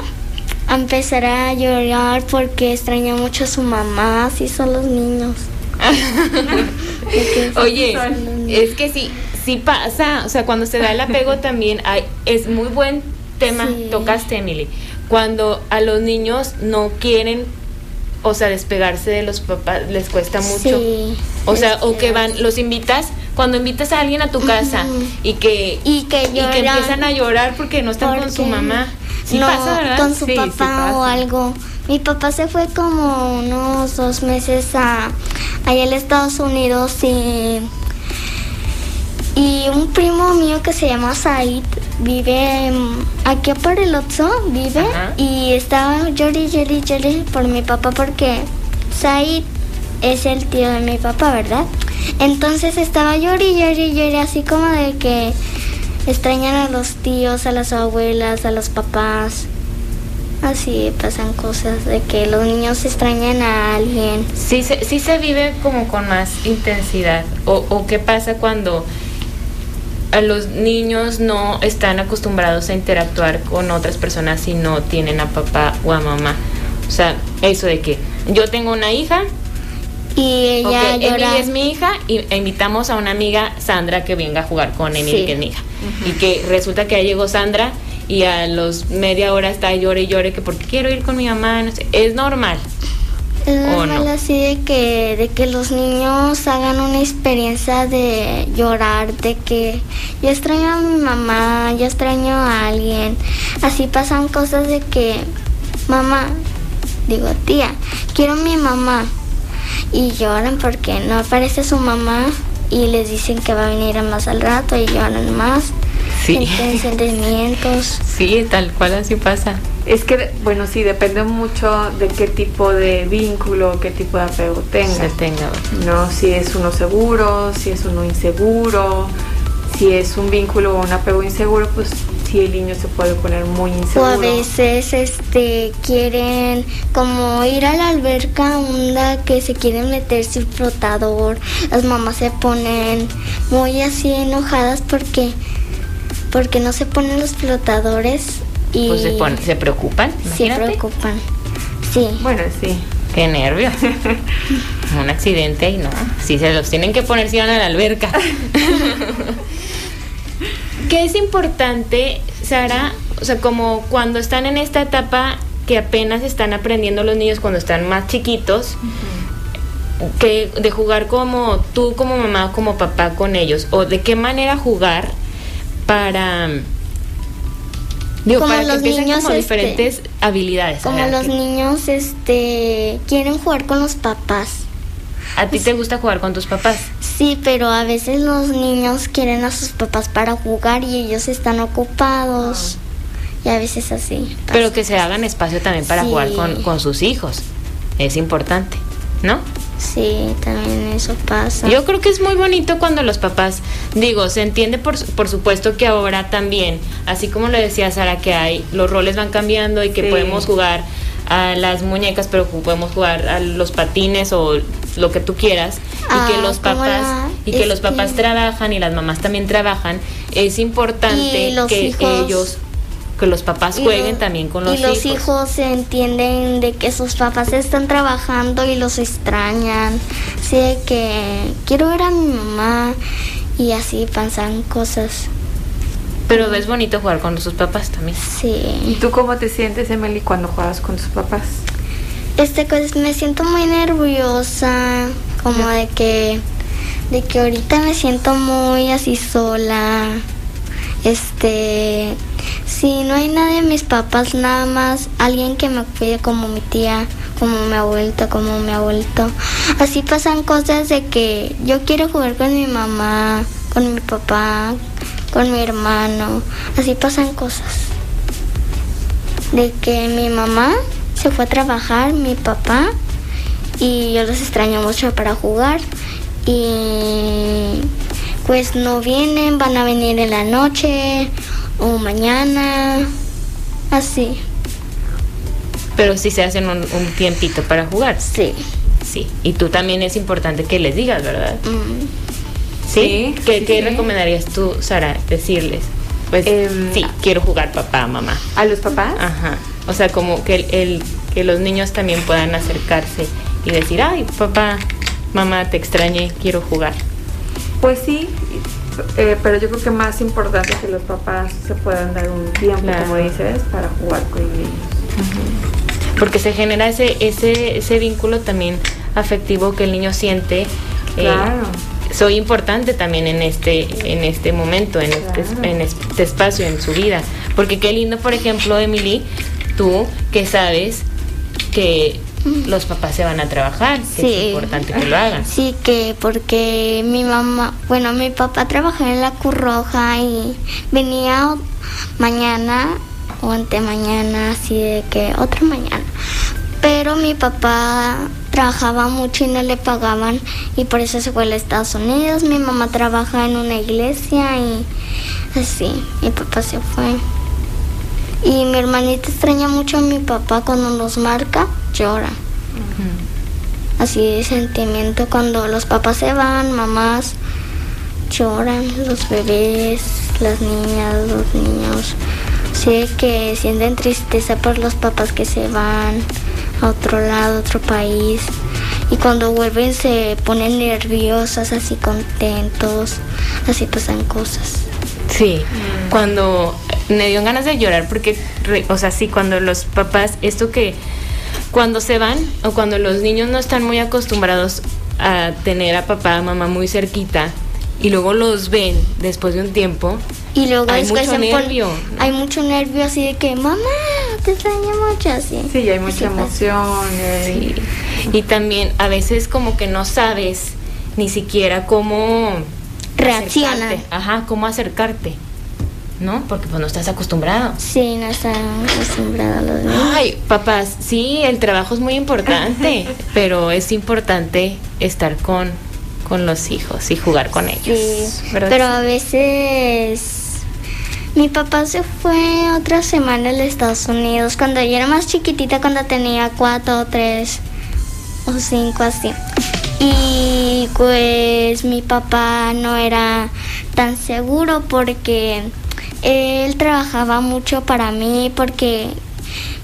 a 0.67 0.75
empezar 0.75 1.25
a 1.25 1.55
llorar 1.55 2.25
porque 2.31 2.73
extraña 2.73 3.15
mucho 3.15 3.45
a 3.45 3.47
su 3.47 3.63
mamá, 3.63 4.27
así 4.27 4.49
son 4.49 4.73
los 4.73 4.85
niños. 4.85 5.37
Oye, 7.57 7.99
es 8.49 8.75
que 8.75 8.91
sí, 8.91 9.11
sí 9.45 9.57
pasa, 9.57 10.23
o 10.25 10.29
sea, 10.29 10.45
cuando 10.45 10.67
se 10.67 10.79
da 10.79 10.93
el 10.93 11.01
apego 11.01 11.39
también 11.39 11.81
hay, 11.85 12.05
es 12.27 12.49
muy 12.49 12.69
buen 12.69 13.03
tema, 13.39 13.69
tocaste 13.91 14.37
Emily, 14.37 14.69
cuando 15.09 15.63
a 15.71 15.81
los 15.81 16.01
niños 16.01 16.55
no 16.61 16.91
quieren, 17.01 17.45
o 18.23 18.35
sea, 18.35 18.49
despegarse 18.49 19.11
de 19.11 19.23
los 19.23 19.41
papás, 19.41 19.89
les 19.91 20.09
cuesta 20.09 20.41
mucho. 20.41 20.81
o 21.45 21.57
sea, 21.57 21.79
o 21.83 21.97
que 21.97 22.13
van, 22.13 22.43
los 22.43 22.59
invitas, 22.59 23.09
cuando 23.35 23.57
invitas 23.57 23.93
a 23.93 24.01
alguien 24.01 24.23
a 24.23 24.31
tu 24.31 24.41
casa 24.41 24.85
y 25.23 25.35
que 25.35 25.81
y 25.85 26.05
que, 26.05 26.25
empiezan 26.25 27.03
a 27.03 27.11
llorar 27.11 27.55
porque 27.57 27.83
no 27.83 27.91
están 27.91 28.19
con 28.19 28.33
su 28.33 28.45
mamá. 28.45 28.89
Sí 29.25 29.39
no, 29.39 29.47
pasa, 29.47 29.77
¿verdad? 29.77 29.99
con 29.99 30.15
su 30.15 30.27
papá 30.27 30.93
o 30.97 31.05
algo. 31.05 31.55
Mi 31.89 31.99
papá 31.99 32.31
se 32.33 32.47
fue 32.47 32.67
como 32.69 33.41
unos 33.41 33.97
dos 33.97 34.23
meses 34.23 34.75
a 34.75 35.11
allá 35.67 35.85
en 35.85 35.93
Estados 35.93 36.39
Unidos 36.39 37.03
y 37.03 37.61
y 39.35 39.69
un 39.73 39.89
primo 39.93 40.35
mío 40.35 40.63
que 40.63 40.73
se 40.73 40.89
llama 40.89 41.15
Said 41.15 41.65
vive 42.01 42.71
aquí 43.25 43.53
por 43.55 43.79
el 43.79 43.95
Otso, 43.95 44.31
vive 44.49 44.85
y 45.17 45.53
estaba 45.53 46.11
llori, 46.11 46.49
llori, 46.49 46.83
llori 46.83 47.25
por 47.33 47.45
mi 47.49 47.63
papá 47.63 47.91
porque 47.93 48.41
Said 48.95 49.43
es 50.03 50.27
el 50.27 50.45
tío 50.47 50.71
de 50.71 50.81
mi 50.81 50.99
papá, 50.99 51.33
¿verdad? 51.33 51.65
Entonces 52.19 52.77
estaba 52.77 53.17
llori, 53.17 53.59
llori, 53.59 53.95
llori, 53.95 54.17
así 54.17 54.43
como 54.43 54.67
de 54.67 54.97
que 54.97 55.33
extrañan 56.07 56.55
a 56.57 56.69
los 56.69 56.97
tíos, 56.97 57.47
a 57.47 57.53
las 57.53 57.73
abuelas, 57.73 58.45
a 58.45 58.51
los 58.51 58.69
papás. 58.69 59.47
Así 60.43 60.93
pasan 61.01 61.33
cosas 61.35 61.85
de 61.85 62.01
que 62.03 62.27
los 62.27 62.45
niños 62.45 62.85
extrañan 62.85 63.41
a 63.43 63.77
alguien. 63.77 64.27
Sí, 64.35 64.65
se, 64.65 64.85
sí 64.85 64.99
se 64.99 65.19
vive 65.19 65.55
como 65.63 65.87
con 65.87 66.09
más 66.09 66.45
intensidad. 66.45 67.25
O, 67.45 67.65
o 67.69 67.87
qué 67.87 68.01
pasa 68.01 68.35
cuando 68.35 68.85
los 70.21 70.49
niños 70.49 71.21
no 71.21 71.59
están 71.63 71.99
acostumbrados 71.99 72.69
a 72.69 72.75
interactuar 72.75 73.41
con 73.41 73.71
otras 73.71 73.97
personas 73.97 74.41
si 74.41 74.55
no 74.55 74.83
tienen 74.83 75.21
a 75.21 75.27
papá 75.27 75.75
o 75.85 75.93
a 75.93 76.01
mamá. 76.01 76.37
O 76.87 76.91
sea, 76.91 77.17
eso 77.41 77.67
de 77.67 77.81
que 77.81 77.99
yo 78.29 78.49
tengo 78.49 78.73
una 78.73 78.93
hija 78.93 79.23
y 80.15 80.47
ella 80.47 80.95
Emily 80.97 81.25
es 81.39 81.49
mi 81.49 81.71
hija 81.71 81.93
y 82.07 82.19
e 82.29 82.37
invitamos 82.37 82.91
a 82.91 82.97
una 82.97 83.13
amiga 83.13 83.55
Sandra 83.59 84.05
que 84.05 84.15
venga 84.15 84.41
a 84.41 84.45
jugar 84.45 84.75
con 84.75 84.95
Emily 84.95 85.25
que 85.25 85.33
es 85.33 85.39
mi 85.39 85.47
hija. 85.47 85.63
Y 86.07 86.13
que 86.13 86.45
resulta 86.49 86.87
que 86.87 86.97
ya 86.97 87.03
llegó 87.03 87.29
Sandra 87.29 87.73
y 88.09 88.25
a 88.25 88.47
los 88.47 88.91
media 88.91 89.33
hora 89.33 89.51
está 89.51 89.75
llore 89.75 90.03
y 90.03 90.07
llore 90.07 90.33
que 90.33 90.43
porque 90.43 90.67
quiero 90.67 90.91
ir 90.91 91.03
con 91.03 91.17
mi 91.17 91.27
mamá, 91.27 91.63
no 91.63 91.73
sé, 91.73 91.87
es 91.93 92.15
normal. 92.15 92.59
Es 93.47 93.61
normal 93.61 94.07
así 94.09 94.39
de 94.39 94.61
que, 94.61 95.17
de 95.17 95.29
que 95.29 95.47
los 95.47 95.73
niños 95.73 96.47
hagan 96.47 96.81
una 96.81 97.01
experiencia 97.01 97.87
de 97.87 98.49
llorar, 98.55 99.13
de 99.15 99.35
que 99.35 99.81
yo 100.23 100.29
extraño 100.29 100.69
a 100.69 100.81
mi 100.81 101.03
mamá, 101.03 101.73
yo 101.73 101.87
extraño 101.87 102.35
a 102.35 102.69
alguien. 102.69 103.17
Así 103.63 103.89
pasan 103.89 104.29
cosas 104.29 104.69
de 104.69 104.81
que, 104.81 105.17
mamá, 105.89 106.27
digo 107.09 107.29
tía, 107.45 107.73
quiero 108.15 108.35
a 108.35 108.37
mi 108.37 108.57
mamá. 108.57 109.05
Y 109.93 110.13
lloran 110.13 110.59
porque 110.59 111.01
no 111.01 111.19
aparece 111.19 111.65
su 111.65 111.77
mamá 111.77 112.27
y 112.71 112.87
les 112.87 113.11
dicen 113.11 113.39
que 113.39 113.55
va 113.55 113.67
a 113.67 113.71
venir 113.71 113.99
a 113.99 114.03
más 114.03 114.29
al 114.29 114.41
rato 114.41 114.77
y 114.77 114.87
lloran 114.87 115.37
más. 115.37 115.65
Sí. 116.25 116.49
sentimientos. 116.81 117.99
Sí, 118.07 118.47
tal 118.49 118.73
cual 118.73 118.95
así 118.95 119.17
pasa. 119.17 119.59
Es 119.85 120.05
que, 120.05 120.31
bueno, 120.45 120.67
sí, 120.67 120.83
depende 120.83 121.25
mucho 121.25 121.91
de 121.99 122.09
qué 122.09 122.29
tipo 122.29 122.73
de 122.73 123.07
vínculo, 123.07 123.81
qué 123.81 123.91
tipo 123.91 124.17
de 124.17 124.25
apego 124.25 124.63
tenga. 124.71 124.95
Se 124.95 125.09
tenga. 125.11 125.51
No, 125.85 126.11
si 126.11 126.31
es 126.31 126.55
uno 126.55 126.71
seguro, 126.71 127.53
si 127.53 127.71
es 127.71 127.85
uno 127.85 128.05
inseguro, 128.05 129.09
si 129.77 129.93
es 129.93 130.17
un 130.17 130.31
vínculo 130.31 130.79
o 130.79 130.83
un 130.83 130.93
apego 130.93 131.23
inseguro, 131.23 131.69
pues 131.75 131.91
sí 132.31 132.41
el 132.41 132.53
niño 132.53 132.75
se 132.77 132.87
puede 132.89 133.15
poner 133.15 133.45
muy 133.45 133.73
inseguro. 133.73 134.13
O 134.13 134.15
a 134.15 134.17
veces 134.17 134.93
este 134.93 135.73
quieren 135.85 136.65
como 136.93 137.45
ir 137.45 137.67
a 137.67 137.75
la 137.77 137.89
alberca 137.89 138.59
onda 138.59 139.23
que 139.25 139.41
se 139.41 139.55
quieren 139.55 139.91
meter 139.91 140.25
sin 140.25 140.47
flotador. 140.47 141.39
Las 141.71 141.85
mamás 141.85 142.17
se 142.17 142.31
ponen 142.31 143.09
muy 143.51 143.83
así 143.83 144.13
enojadas 144.13 144.81
porque 144.83 145.33
porque 146.31 146.61
no 146.61 146.73
se 146.73 146.87
ponen 146.87 147.21
los 147.21 147.33
flotadores 147.33 148.41
y 148.73 148.89
pues 148.89 149.03
se, 149.03 149.19
se 149.45 149.57
preocupan. 149.57 150.13
Sí, 150.37 150.51
preocupan. 150.55 151.15
Sí. 151.93 152.09
Bueno, 152.23 152.43
sí. 152.61 152.79
Qué 153.15 153.29
nervio. 153.29 153.71
Un 155.01 155.11
accidente 155.11 155.71
y 155.71 155.77
no. 155.77 155.91
Si 156.23 156.39
se 156.39 156.53
los 156.53 156.71
tienen 156.71 156.93
que 156.93 157.03
poner 157.03 157.29
si 157.29 157.39
van 157.39 157.51
a 157.51 157.59
la 157.59 157.67
alberca. 157.67 158.11
¿Qué 160.89 161.05
es 161.05 161.15
importante, 161.15 162.21
Sara? 162.43 162.93
O 163.21 163.25
sea, 163.25 163.39
como 163.39 163.83
cuando 163.91 164.19
están 164.19 164.47
en 164.47 164.57
esta 164.57 164.83
etapa 164.83 165.39
que 165.67 165.79
apenas 165.79 166.23
están 166.23 166.53
aprendiendo 166.53 167.05
los 167.05 167.17
niños 167.17 167.41
cuando 167.41 167.59
están 167.59 167.89
más 167.89 168.09
chiquitos, 168.09 168.77
que 170.19 170.51
de 170.61 170.71
jugar 170.71 171.07
como 171.07 171.59
tú 171.75 171.95
como 171.95 172.17
mamá 172.17 172.51
como 172.53 172.77
papá 172.77 173.11
con 173.11 173.37
ellos 173.37 173.69
o 173.71 173.85
de 173.85 174.01
qué 174.01 174.17
manera 174.17 174.57
jugar 174.57 175.09
para 175.87 176.49
Digo, 178.25 178.41
como 178.41 178.53
para 178.53 178.63
los 178.65 178.83
que 178.83 178.91
niños 178.91 179.23
como 179.23 179.35
este, 179.35 179.55
diferentes 179.55 180.03
habilidades. 180.21 180.83
Como 180.83 181.05
los 181.07 181.27
niños 181.27 181.89
este 181.89 183.01
quieren 183.07 183.39
jugar 183.39 183.67
con 183.67 183.81
los 183.81 183.95
papás. 183.95 184.49
¿A 185.37 185.49
ti 185.49 185.59
te 185.59 185.73
gusta 185.73 185.99
jugar 185.99 186.21
con 186.21 186.33
tus 186.33 186.47
papás? 186.47 186.77
Sí, 187.01 187.39
pero 187.43 187.69
a 187.69 187.85
veces 187.85 188.21
los 188.21 188.49
niños 188.49 189.09
quieren 189.09 189.45
a 189.45 189.51
sus 189.51 189.71
papás 189.71 190.09
para 190.09 190.33
jugar 190.33 190.85
y 190.85 190.97
ellos 191.07 191.29
están 191.29 191.61
ocupados. 191.61 192.77
Y 193.45 193.49
a 193.49 193.59
veces 193.59 193.91
así. 193.91 194.37
Pero 194.47 194.73
que 194.73 194.85
se 194.85 194.99
hagan 194.99 195.25
espacio 195.25 195.61
también 195.61 195.85
para 195.85 196.05
jugar 196.05 196.33
con, 196.33 196.63
con 196.63 196.79
sus 196.81 197.03
hijos. 197.03 197.43
Es 197.99 198.17
importante, 198.17 198.77
¿no? 199.23 199.41
Sí, 199.83 200.35
también 200.43 200.93
eso 200.95 201.15
pasa. 201.27 201.69
Yo 201.69 201.85
creo 201.85 202.01
que 202.01 202.09
es 202.09 202.21
muy 202.21 202.35
bonito 202.35 202.79
cuando 202.79 203.03
los 203.03 203.19
papás, 203.19 203.61
digo, 203.95 204.29
se 204.29 204.43
entiende 204.43 204.79
por, 204.79 204.97
por 205.15 205.29
supuesto 205.29 205.77
que 205.77 205.87
ahora 205.87 206.31
también, 206.31 206.79
así 207.07 207.29
como 207.29 207.49
lo 207.49 207.59
decía 207.59 207.91
Sara, 207.91 208.19
que 208.19 208.33
hay, 208.33 208.65
los 208.73 208.89
roles 208.89 209.17
van 209.17 209.31
cambiando 209.31 209.83
y 209.83 209.91
que 209.91 210.05
podemos 210.05 210.47
jugar 210.47 210.85
a 211.29 211.55
las 211.57 211.83
muñecas, 211.83 212.29
pero 212.29 212.47
podemos 212.47 212.93
jugar 212.93 213.29
a 213.29 213.41
los 213.41 213.73
patines 213.73 214.33
o 214.33 214.61
lo 214.97 215.11
que 215.11 215.21
tú 215.21 215.35
quieras 215.35 215.79
y 216.05 216.33
que 216.33 216.43
los 216.43 216.59
papás 216.59 217.31
y 217.45 217.53
que 217.53 217.67
los 217.67 217.81
papás 217.81 218.13
trabajan 218.13 218.73
y 218.73 218.79
las 218.79 218.95
mamás 218.95 219.21
también 219.21 219.47
trabajan, 219.47 220.01
es 220.33 220.59
importante 220.59 221.55
que 221.69 221.95
ellos 222.01 222.59
que 223.23 223.29
los 223.29 223.45
papás 223.45 223.79
jueguen 223.79 224.19
también 224.19 224.49
con 224.49 224.65
los 224.65 224.75
hijos. 224.81 225.05
Y 225.05 225.09
los 225.09 225.21
hijos. 225.21 225.59
entienden 225.61 226.59
de 226.59 226.73
que 226.73 226.91
sus 226.91 227.15
papás 227.15 227.53
están 227.53 227.87
trabajando 227.87 228.65
y 228.65 228.75
los 228.75 228.99
extrañan. 228.99 230.01
Sí, 230.43 230.75
que 230.87 231.55
quiero 231.65 231.87
ver 231.87 232.03
a 232.03 232.11
mi 232.11 232.35
mamá 232.35 232.95
y 233.59 233.71
así 233.71 234.09
pasan 234.13 234.63
cosas. 234.63 235.29
Pero 236.27 236.53
es 236.53 236.67
bonito 236.67 236.99
jugar 236.99 237.21
con 237.21 237.41
sus 237.41 237.55
papás 237.55 237.91
también. 237.91 238.17
Sí. 238.19 238.57
¿Y 238.89 238.97
tú 239.01 239.13
cómo 239.13 239.37
te 239.37 239.49
sientes, 239.49 239.89
Emily, 239.91 240.21
cuando 240.21 240.49
juegas 240.49 240.81
con 240.81 240.97
tus 240.97 241.07
papás? 241.07 241.43
Este, 242.39 242.65
pues 242.65 242.97
me 242.97 243.15
siento 243.15 243.45
muy 243.45 243.67
nerviosa, 243.67 245.07
como 245.45 245.69
de 245.69 245.87
que, 245.87 246.41
de 247.13 247.23
que 247.23 247.39
ahorita 247.39 247.79
me 247.83 247.95
siento 247.95 248.35
muy 248.35 248.91
así 248.91 249.15
sola. 249.15 250.09
Este, 251.05 252.17
si 252.67 253.05
no 253.05 253.15
hay 253.15 253.29
nadie, 253.29 253.63
mis 253.63 253.85
papás 253.85 254.35
nada 254.35 254.67
más, 254.67 255.09
alguien 255.19 255.57
que 255.57 255.69
me 255.69 255.85
cuide 255.85 256.19
como 256.19 256.49
mi 256.49 256.61
tía, 256.61 257.07
como 257.39 257.67
mi 257.67 257.75
abuelita, 257.75 258.29
como 258.29 258.59
mi 258.61 258.73
abuelito. 258.73 259.31
Así 259.79 260.03
pasan 260.03 260.43
cosas 260.43 260.89
de 260.89 261.05
que 261.07 261.55
yo 261.65 261.85
quiero 261.85 262.09
jugar 262.09 262.35
con 262.37 262.53
mi 262.55 262.67
mamá, 262.67 263.45
con 263.73 263.95
mi 263.95 264.01
papá, 264.01 264.75
con 265.33 265.53
mi 265.53 265.61
hermano. 265.61 266.43
Así 266.77 266.95
pasan 266.95 267.35
cosas. 267.35 267.87
De 269.53 269.73
que 269.81 270.09
mi 270.09 270.29
mamá 270.29 270.73
se 271.15 271.31
fue 271.31 271.45
a 271.45 271.49
trabajar, 271.49 272.13
mi 272.13 272.35
papá, 272.35 272.91
y 273.79 274.13
yo 274.15 274.25
los 274.25 274.41
extraño 274.41 274.83
mucho 274.83 275.15
para 275.15 275.35
jugar. 275.35 275.81
Y 276.47 277.81
pues 278.47 278.75
no 278.75 279.01
vienen, 279.01 279.59
van 279.59 279.77
a 279.77 279.85
venir 279.85 280.19
en 280.19 280.31
la 280.31 280.45
noche 280.45 281.31
o 281.83 281.99
mañana, 281.99 283.07
así. 283.91 284.39
Pero 285.97 286.17
si 286.17 286.31
se 286.31 286.45
hacen 286.45 286.69
un, 286.69 286.87
tiempito 287.19 287.63
para 287.63 287.87
jugar. 287.87 288.21
Sí. 288.21 288.55
Sí. 289.05 289.27
Y 289.43 289.55
tú 289.55 289.69
también 289.69 290.01
es 290.03 290.17
importante 290.17 290.65
que 290.65 290.79
les 290.79 290.95
digas, 290.95 291.23
¿verdad? 291.23 291.57
Mm. 291.65 292.89
¿Sí? 292.89 293.35
¿Qué, 293.45 293.81
recomendarías 293.83 294.45
tú, 294.45 294.77
Sara, 294.81 295.17
decirles? 295.29 295.81
Pues 296.31 296.47
em, 296.47 296.95
sí, 296.95 297.05
quiero 297.21 297.41
jugar 297.41 297.73
papá, 297.73 298.07
mamá. 298.07 298.39
¿A 298.57 298.65
los 298.65 298.79
papás? 298.79 299.15
Ajá. 299.19 299.59
O 299.87 299.93
sea, 299.93 300.09
como 300.09 300.45
que 300.45 300.67
el, 300.71 301.03
que 301.35 301.45
los 301.45 301.59
niños 301.61 301.93
también 301.93 302.21
puedan 302.23 302.55
acercarse 302.55 303.27
y 303.65 303.71
decir, 303.71 304.01
ay, 304.01 304.25
papá, 304.39 304.79
mamá, 305.35 305.69
te 305.69 305.77
extrañé, 305.77 306.31
quiero 306.41 306.61
jugar. 306.61 306.95
Pues 307.81 307.99
sí, 308.07 308.29
eh, 309.17 309.37
pero 309.43 309.59
yo 309.59 309.69
creo 309.69 309.83
que 309.83 309.91
más 309.91 310.21
importante 310.21 310.75
que 310.81 310.89
los 310.89 311.03
papás 311.03 311.53
se 311.67 311.75
puedan 311.75 312.15
dar 312.15 312.31
un 312.31 312.53
tiempo, 312.53 312.91
como 313.03 313.17
dices, 313.17 313.61
para 313.71 313.89
jugar 314.01 314.23
con 314.31 314.43
ellos. 314.43 314.69
Porque 316.19 316.39
se 316.39 316.53
genera 316.53 316.89
ese, 316.89 317.17
ese, 317.21 317.79
ese 317.79 317.99
vínculo 317.99 318.41
también 318.41 318.79
afectivo 319.15 319.75
que 319.75 319.85
el 319.85 319.93
niño 319.93 320.13
siente. 320.13 320.63
Eh, 320.63 320.67
claro. 321.17 321.67
soy 322.13 322.37
importante 322.37 322.95
también 322.95 323.27
en 323.27 323.43
este, 323.43 323.87
en 324.11 324.25
este 324.25 324.53
momento, 324.53 325.01
en, 325.01 325.13
este, 325.13 325.45
en 325.63 325.81
este 325.81 326.23
espacio, 326.23 326.67
en 326.67 326.81
su 326.81 326.93
vida. 326.93 327.23
Porque 327.57 327.79
qué 327.79 327.93
lindo, 327.93 328.19
por 328.19 328.35
ejemplo, 328.35 328.79
Emily, 328.79 329.23
tú 329.77 330.07
que 330.31 330.47
sabes 330.47 331.03
que 331.73 332.21
los 332.45 332.87
papás 332.87 333.15
se 333.15 333.25
van 333.25 333.41
a 333.41 333.49
trabajar, 333.49 334.01
que 334.17 334.41
es 334.41 334.47
importante 334.49 334.93
que 334.93 335.07
lo 335.07 335.17
hagan. 335.17 335.45
Sí, 335.45 335.75
que 335.83 336.17
porque 336.19 337.03
mi 337.05 337.25
mamá, 337.25 337.75
bueno, 337.89 338.13
mi 338.13 338.31
papá 338.31 338.67
trabajaba 338.67 339.11
en 339.13 339.21
la 339.21 339.31
Curroja 339.31 340.19
y 340.19 340.57
venía 340.91 341.55
mañana 342.19 342.89
o 343.43 343.51
ante 343.51 343.81
mañana, 343.81 344.53
así 344.53 344.75
de 344.75 345.05
que 345.11 345.35
otra 345.39 345.63
mañana. 345.63 346.05
Pero 346.81 347.17
mi 347.17 347.35
papá 347.35 348.17
trabajaba 348.51 349.09
mucho 349.09 349.45
y 349.45 349.49
no 349.49 349.63
le 349.63 349.77
pagaban 349.77 350.41
y 350.77 350.85
por 350.85 351.01
eso 351.01 351.21
se 351.21 351.33
fue 351.33 351.45
a 351.45 351.55
Estados 351.55 351.95
Unidos. 351.95 352.43
Mi 352.43 352.59
mamá 352.59 352.89
trabaja 352.89 353.47
en 353.47 353.57
una 353.57 353.75
iglesia 353.75 354.59
y 354.59 354.85
así, 355.59 355.93
mi 356.23 356.31
papá 356.31 356.61
se 356.63 356.81
fue. 356.81 357.17
Y 358.45 358.65
mi 358.65 358.77
hermanita 358.77 359.29
extraña 359.29 359.69
mucho 359.69 359.99
a 359.99 360.01
mi 360.01 360.19
papá 360.19 360.63
cuando 360.63 360.91
nos 360.91 361.17
marca, 361.19 361.67
llora. 361.95 362.31
Así 363.99 364.21
de 364.21 364.43
sentimiento 364.43 365.27
cuando 365.31 365.69
los 365.69 365.87
papás 365.87 366.17
se 366.17 366.33
van, 366.33 366.73
mamás 366.73 367.35
lloran, 368.33 368.87
los 369.07 369.29
bebés, 369.29 370.03
las 370.41 370.61
niñas, 370.61 371.29
los 371.29 371.55
niños. 371.55 372.15
Sé 372.73 373.09
que 373.17 373.55
sienten 373.55 373.95
tristeza 373.95 374.57
por 374.57 374.79
los 374.79 374.95
papás 374.95 375.33
que 375.33 375.45
se 375.45 375.69
van 375.69 376.23
a 376.81 376.89
otro 376.89 377.21
lado, 377.21 377.59
a 377.59 377.61
otro 377.61 377.81
país. 377.81 378.41
Y 379.11 379.17
cuando 379.17 379.53
vuelven 379.53 379.93
se 379.93 380.37
ponen 380.45 380.79
nerviosas, 380.79 381.73
así 381.73 381.97
contentos, 381.97 383.17
así 383.69 383.87
pasan 383.87 384.25
cosas. 384.25 384.79
Sí, 385.29 385.61
cuando 386.11 386.75
me 387.09 387.29
dio 387.29 387.43
ganas 387.43 387.65
de 387.65 387.79
llorar 387.79 388.09
porque, 388.09 388.37
o 388.89 388.99
sea, 388.99 389.11
sí, 389.11 389.29
cuando 389.29 389.61
los 389.61 389.85
papás, 389.85 390.35
esto 390.43 390.71
que 390.71 390.95
cuando 391.71 392.01
se 392.01 392.19
van 392.19 392.39
o 392.65 392.73
cuando 392.73 392.99
los 392.99 393.23
niños 393.23 393.49
no 393.49 393.59
están 393.59 393.83
muy 393.83 393.99
acostumbrados 393.99 394.83
a 395.19 395.53
tener 395.65 395.97
a 395.97 396.07
papá, 396.07 396.37
a 396.37 396.43
mamá 396.43 396.67
muy 396.67 396.89
cerquita 396.89 397.51
y 398.01 398.11
luego 398.11 398.33
los 398.35 398.69
ven 398.69 398.99
después 399.21 399.55
de 399.55 399.61
un 399.61 399.73
tiempo. 399.73 400.19
Y 400.55 400.67
luego 400.67 400.91
hay 400.91 401.05
mucho 401.05 401.39
nervio. 401.39 401.89
Hay 402.19 402.33
mucho 402.33 402.63
nervio 402.63 403.05
así 403.05 403.25
de 403.25 403.37
que, 403.37 403.55
mamá, 403.55 403.79
te 404.45 404.53
extraño 404.53 404.91
mucho 405.09 405.31
así. 405.31 405.63
Sí, 405.73 405.89
hay 405.89 406.01
mucha 406.01 406.27
emoción. 406.27 407.07
Y 408.33 408.43
también 408.43 408.93
a 408.99 409.09
veces 409.09 409.49
como 409.49 409.77
que 409.77 409.87
no 409.87 410.05
sabes 410.05 410.73
ni 411.17 411.29
siquiera 411.29 411.87
cómo 411.87 412.53
reacciona. 413.17 413.93
Ajá, 414.11 414.45
cómo 414.47 414.67
acercarte. 414.67 415.35
¿No? 416.23 416.43
Porque 416.49 416.67
pues 416.69 416.81
no 416.81 416.87
estás 416.87 417.09
acostumbrado. 417.09 417.75
Sí, 417.79 418.17
no 418.17 418.27
estás 418.27 418.57
acostumbrado 418.93 419.59
a 419.59 419.63
los 419.63 419.81
niños. 419.85 420.03
Ay, 420.15 420.39
papás, 420.49 420.97
sí, 421.01 421.41
el 421.45 421.59
trabajo 421.59 421.95
es 421.95 422.01
muy 422.01 422.15
importante, 422.15 423.07
pero 423.35 423.71
es 423.71 423.93
importante 423.93 424.77
estar 425.01 425.37
con, 425.37 425.71
con 426.29 426.47
los 426.47 426.71
hijos 426.71 427.11
y 427.11 427.17
jugar 427.17 427.51
con 427.51 427.69
ellos. 427.69 427.99
Sí, 427.99 428.51
pero 428.53 428.85
a 428.85 429.01
veces... 429.01 430.39
Mi 431.35 431.49
papá 431.49 431.87
se 431.87 432.03
fue 432.03 432.71
otra 432.77 433.03
semana 433.03 433.51
a 433.51 433.53
los 433.53 433.63
Estados 433.63 434.07
Unidos 434.07 434.59
cuando 434.59 434.83
yo 434.83 434.97
era 434.97 435.07
más 435.07 435.27
chiquitita, 435.27 435.81
cuando 435.81 436.05
tenía 436.05 436.51
cuatro 436.59 437.01
o 437.01 437.07
tres 437.07 437.61
o 438.45 438.53
cinco 438.53 439.03
así. 439.03 439.33
Y 439.99 440.89
pues 440.95 441.85
mi 441.85 442.03
papá 442.03 442.75
no 442.75 442.97
era 442.97 443.49
tan 443.95 444.17
seguro 444.17 444.83
porque 444.89 445.63
él 446.23 446.77
trabajaba 446.77 447.41
mucho 447.41 447.83
para 447.83 448.13
mí 448.13 448.51
porque 448.55 449.09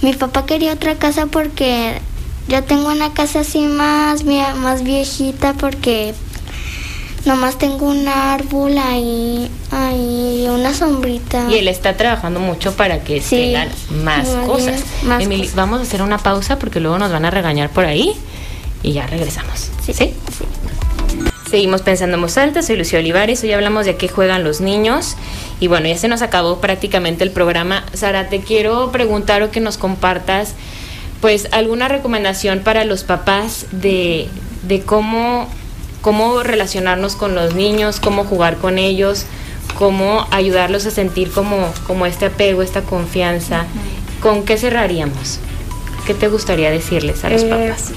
mi 0.03 0.13
papá 0.15 0.47
quería 0.47 0.73
otra 0.73 0.95
casa 0.97 1.27
porque 1.27 2.01
yo 2.49 2.63
tengo 2.65 2.91
una 2.91 3.13
casa 3.13 3.41
así 3.41 3.61
más, 3.61 4.25
más 4.25 4.83
viejita 4.83 5.55
porque 5.55 6.15
nomás 7.25 7.59
tengo 7.59 7.87
un 7.87 8.09
árbol 8.09 8.79
ahí, 8.79 9.51
ahí 9.71 10.47
una 10.49 10.73
sombrita. 10.73 11.47
Y 11.51 11.57
él 11.57 11.69
está 11.69 11.97
trabajando 11.97 12.41
mucho 12.41 12.75
para 12.75 13.05
que 13.05 13.21
tengan 13.21 13.69
más, 14.03 14.29
cosas. 14.47 14.83
vamos 15.55 15.81
a 15.81 15.83
hacer 15.83 16.03
una 16.03 16.19
pausa 16.19 16.59
porque 16.59 16.81
luego 16.81 16.99
nos 16.99 17.13
van 17.13 17.25
a 17.25 17.31
regañar 17.31 17.71
por 17.71 17.85
ahí 17.85 18.13
y 18.83 18.93
ya 18.93 19.07
regresamos. 19.07 19.71
¿Sí? 19.85 19.93
¿Sí? 19.93 20.15
Seguimos 21.51 21.81
pensando 21.83 22.17
en 22.17 22.23
voz 22.23 22.37
alta, 22.37 22.63
soy 22.63 22.77
Lucía 22.77 22.99
Olivares, 22.99 23.43
hoy 23.43 23.53
hablamos 23.53 23.87
de 23.87 23.97
qué 23.97 24.09
juegan 24.09 24.45
los 24.45 24.61
niños 24.61 25.17
y 25.61 25.67
bueno, 25.67 25.89
ya 25.89 25.99
se 25.99 26.09
nos 26.09 26.23
acabó 26.23 26.61
prácticamente 26.61 27.25
el 27.25 27.31
programa. 27.31 27.85
Sara, 27.93 28.29
te 28.29 28.41
quiero 28.41 28.93
preguntar 28.93 29.43
o 29.43 29.51
que 29.51 29.61
nos 29.61 29.77
compartas 29.77 30.55
pues 31.21 31.49
alguna 31.51 31.89
recomendación 31.89 32.61
para 32.61 32.85
los 32.85 33.03
papás 33.03 33.67
de, 33.73 34.29
de 34.63 34.83
cómo, 34.83 35.49
cómo 36.01 36.43
relacionarnos 36.43 37.17
con 37.17 37.35
los 37.35 37.55
niños, 37.55 37.99
cómo 37.99 38.25
jugar 38.25 38.59
con 38.59 38.79
ellos, 38.79 39.27
cómo 39.77 40.27
ayudarlos 40.31 40.87
a 40.87 40.91
sentir 40.91 41.31
como, 41.33 41.73
como 41.87 42.07
este 42.07 42.27
apego, 42.27 42.63
esta 42.63 42.83
confianza. 42.83 43.67
¿Con 44.21 44.45
qué 44.45 44.57
cerraríamos? 44.57 45.41
¿Qué 46.07 46.15
te 46.15 46.29
gustaría 46.29 46.71
decirles 46.71 47.25
a 47.25 47.31
los 47.31 47.43
eh, 47.43 47.49
papás? 47.49 47.91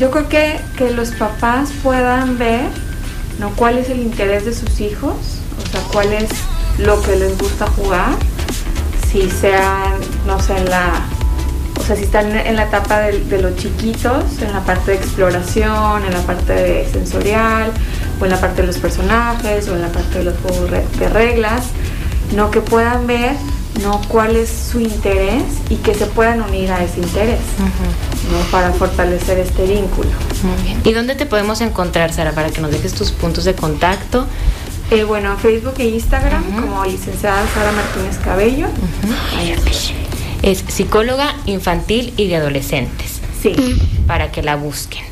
Yo 0.00 0.10
creo 0.10 0.28
que, 0.28 0.60
que 0.76 0.90
los 0.90 1.10
papás 1.10 1.70
puedan 1.84 2.36
ver 2.36 2.66
¿no? 3.38 3.50
cuál 3.54 3.78
es 3.78 3.90
el 3.90 4.00
interés 4.00 4.44
de 4.44 4.52
sus 4.52 4.80
hijos, 4.80 5.14
o 5.58 5.70
sea, 5.70 5.80
cuál 5.92 6.12
es 6.12 6.28
lo 6.78 7.00
que 7.02 7.16
les 7.16 7.36
gusta 7.38 7.66
jugar, 7.66 8.16
si 9.10 9.30
sean, 9.30 9.94
no 10.26 10.40
sé, 10.40 10.56
en 10.56 10.70
la, 10.70 11.06
o 11.78 11.82
sea, 11.82 11.96
si 11.96 12.04
están 12.04 12.36
en 12.36 12.56
la 12.56 12.64
etapa 12.64 13.00
de, 13.00 13.42
los 13.42 13.56
chiquitos, 13.56 14.24
en 14.40 14.52
la 14.52 14.60
parte 14.60 14.92
de 14.92 14.96
exploración, 14.98 16.04
en 16.04 16.12
la 16.12 16.20
parte 16.20 16.52
de 16.52 16.88
sensorial, 16.90 17.72
o 18.20 18.24
en 18.24 18.30
la 18.30 18.40
parte 18.40 18.62
de 18.62 18.68
los 18.68 18.78
personajes, 18.78 19.68
o 19.68 19.74
en 19.74 19.82
la 19.82 19.88
parte 19.88 20.18
de 20.18 20.24
los 20.24 20.34
juegos 20.38 20.70
de 20.70 21.08
reglas, 21.08 21.64
no 22.34 22.50
que 22.50 22.60
puedan 22.60 23.06
ver 23.06 23.32
¿no? 23.82 24.00
cuál 24.08 24.36
es 24.36 24.50
su 24.50 24.80
interés 24.80 25.42
y 25.68 25.76
que 25.76 25.94
se 25.94 26.06
puedan 26.06 26.42
unir 26.42 26.70
a 26.70 26.82
ese 26.82 27.00
interés 27.00 27.40
¿no? 28.30 28.38
para 28.50 28.72
fortalecer 28.72 29.38
este 29.38 29.64
vínculo. 29.66 30.10
¿Y 30.84 30.92
dónde 30.92 31.14
te 31.14 31.26
podemos 31.26 31.60
encontrar, 31.60 32.12
Sara, 32.12 32.32
para 32.32 32.50
que 32.50 32.60
nos 32.60 32.70
dejes 32.70 32.94
tus 32.94 33.12
puntos 33.12 33.44
de 33.44 33.54
contacto? 33.54 34.26
Eh, 34.90 35.04
bueno, 35.04 35.32
en 35.32 35.38
Facebook 35.38 35.74
e 35.78 35.88
Instagram 35.88 36.42
como 36.60 36.84
licenciada 36.84 37.46
Sara 37.54 37.70
Martínez 37.72 38.18
Cabello. 38.18 38.66
Es 40.42 40.64
psicóloga 40.66 41.36
infantil 41.46 42.12
y 42.16 42.26
de 42.26 42.36
adolescentes. 42.36 43.20
Sí. 43.40 43.54
Para 44.06 44.32
que 44.32 44.42
la 44.42 44.56
busquen. 44.56 45.04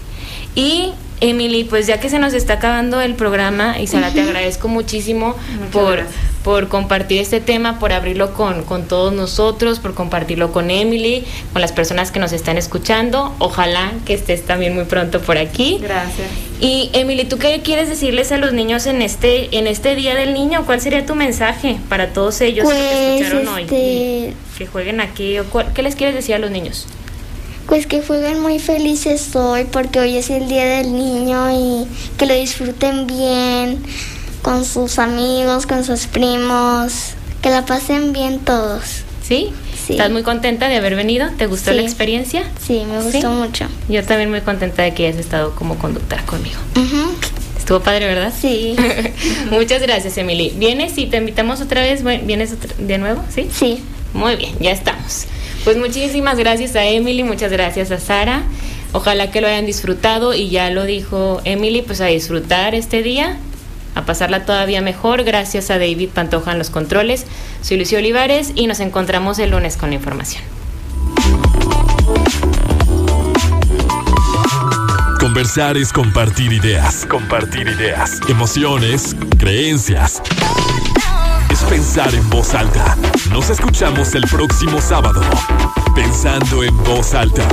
Y 0.55 0.91
Emily, 1.21 1.65
pues 1.65 1.87
ya 1.87 2.01
que 2.01 2.11
se 2.11 2.19
nos 2.19 2.35
está 2.35 2.55
acabando 2.55 3.01
el 3.01 3.15
programa, 3.15 3.79
y 3.79 3.87
Sara, 3.87 4.11
te 4.11 4.21
agradezco 4.21 4.67
muchísimo 4.69 5.37
por, 5.73 6.05
por 6.43 6.69
compartir 6.69 7.21
este 7.21 7.41
tema, 7.41 7.79
por 7.79 7.93
abrirlo 7.93 8.33
con, 8.33 8.63
con 8.65 8.85
todos 8.85 9.13
nosotros, 9.13 9.81
por 9.81 9.95
compartirlo 9.95 10.53
con 10.53 10.71
Emily, 10.71 11.25
con 11.53 11.61
las 11.61 11.73
personas 11.73 12.11
que 12.11 12.21
nos 12.21 12.33
están 12.33 12.57
escuchando. 12.57 13.35
Ojalá 13.39 13.93
que 14.05 14.15
estés 14.15 14.45
también 14.45 14.75
muy 14.75 14.85
pronto 14.85 15.21
por 15.21 15.39
aquí. 15.39 15.79
Gracias. 15.81 16.29
Y 16.61 16.91
Emily, 16.93 17.25
¿tú 17.25 17.39
qué 17.39 17.61
quieres 17.63 17.89
decirles 17.89 18.33
a 18.33 18.39
los 18.39 18.53
niños 18.53 18.87
en 18.87 19.03
este, 19.03 19.57
en 19.57 19.67
este 19.67 19.95
Día 19.95 20.15
del 20.15 20.35
Niño? 20.35 20.65
¿Cuál 20.65 20.81
sería 20.81 21.05
tu 21.05 21.15
mensaje 21.15 21.77
para 21.89 22.13
todos 22.13 22.41
ellos 22.41 22.69
que 22.69 22.75
pues, 22.75 23.21
escucharon 23.21 23.49
hoy? 23.49 23.63
Este, 23.63 24.35
que 24.57 24.67
jueguen 24.67 25.01
aquí. 25.01 25.37
¿Qué 25.75 25.83
les 25.83 25.97
quieres 25.97 26.15
decir 26.15 26.35
a 26.35 26.39
los 26.39 26.51
niños? 26.51 26.87
Pues 27.67 27.87
que 27.87 28.01
jueguen 28.01 28.41
muy 28.41 28.59
felices 28.59 29.37
hoy 29.37 29.67
porque 29.71 30.01
hoy 30.01 30.17
es 30.17 30.31
el 30.31 30.49
Día 30.49 30.65
del 30.65 30.93
Niño 30.95 31.51
y 31.51 31.87
que 32.17 32.25
lo 32.25 32.35
disfruten 32.35 33.07
bien 33.07 33.83
con 34.43 34.65
sus 34.65 34.99
amigos, 34.99 35.67
con 35.67 35.85
sus 35.85 36.07
primos, 36.07 37.15
que 37.43 37.51
la 37.51 37.67
pasen 37.67 38.13
bien 38.13 38.41
todos. 38.41 39.03
¿Sí? 39.23 39.51
Sí. 39.87 39.93
¿Estás 39.93 40.11
muy 40.11 40.23
contenta 40.23 40.69
de 40.69 40.77
haber 40.77 40.95
venido? 40.95 41.29
¿Te 41.37 41.47
gustó 41.47 41.73
la 41.73 41.83
experiencia? 41.83 42.45
Sí, 42.67 42.83
me 42.91 43.03
gustó 43.03 43.31
mucho. 43.31 43.67
Yo 43.89 44.03
también 44.05 44.31
muy 44.31 44.41
contenta 44.41 44.83
de 44.83 44.95
que 44.95 45.07
hayas 45.07 45.19
estado 45.19 45.55
como 45.55 45.77
conductora 45.79 46.25
conmigo. 46.25 46.59
Estuvo 47.59 47.81
padre, 47.81 48.07
¿verdad? 48.07 48.33
Sí. 48.39 48.75
Muchas 49.51 49.83
gracias, 49.83 50.17
Emily. 50.17 50.55
¿Vienes 50.57 50.97
y 50.97 51.07
te 51.07 51.19
invitamos 51.19 51.61
otra 51.61 51.83
vez? 51.83 52.03
¿Vienes 52.03 52.55
de 52.79 52.99
nuevo? 52.99 53.23
Sí. 53.29 53.49
Sí. 53.53 53.83
Muy 54.15 54.37
bien, 54.37 54.55
ya 54.59 54.71
estamos. 54.71 55.27
Pues 55.65 55.77
muchísimas 55.77 56.39
gracias 56.39 56.77
a 56.77 56.87
Emily, 56.87 57.25
muchas 57.25 57.53
gracias 57.53 57.91
a 57.91 57.99
Sara. 57.99 58.45
Ojalá 58.93 59.31
que 59.31 59.43
lo 59.43 59.49
hayan 59.49 59.67
disfrutado 59.67 60.33
y 60.33 60.49
ya 60.49 60.71
lo 60.71 60.85
dijo 60.85 61.43
Emily, 61.45 61.83
pues 61.83 62.01
a 62.01 62.07
disfrutar 62.07 62.75
este 62.75 63.03
día, 63.03 63.37
a 63.95 64.03
pasarla 64.03 64.45
todavía 64.45 64.81
mejor. 64.81 65.25
Gracias 65.25 65.71
a 65.71 65.79
David 65.79 66.11
Pantoja 66.15 66.53
en 66.53 66.59
los 66.59 66.71
controles. 66.71 67.27
Soy 67.63 67.79
Lucio 67.79 67.99
Olivares 67.99 68.53
y 68.55 68.67
nos 68.67 68.81
encontramos 68.81 69.39
el 69.39 69.51
lunes 69.51 69.77
con 69.77 69.91
la 69.91 69.97
información. 69.97 70.43
Conversar 75.19 75.77
es 75.77 75.93
compartir 75.93 76.53
ideas, 76.53 77.05
compartir 77.05 77.69
ideas, 77.69 78.21
emociones, 78.29 79.17
creencias. 79.39 80.23
Es 81.51 81.61
pensar 81.65 82.15
en 82.15 82.29
voz 82.31 82.55
alta. 82.55 82.97
Nos 83.31 83.51
escuchamos 83.51 84.15
el 84.15 84.23
próximo 84.23 84.81
sábado. 84.81 85.21
Pensando 85.95 86.63
en 86.63 86.77
voz 86.85 87.15
alta. 87.15 87.47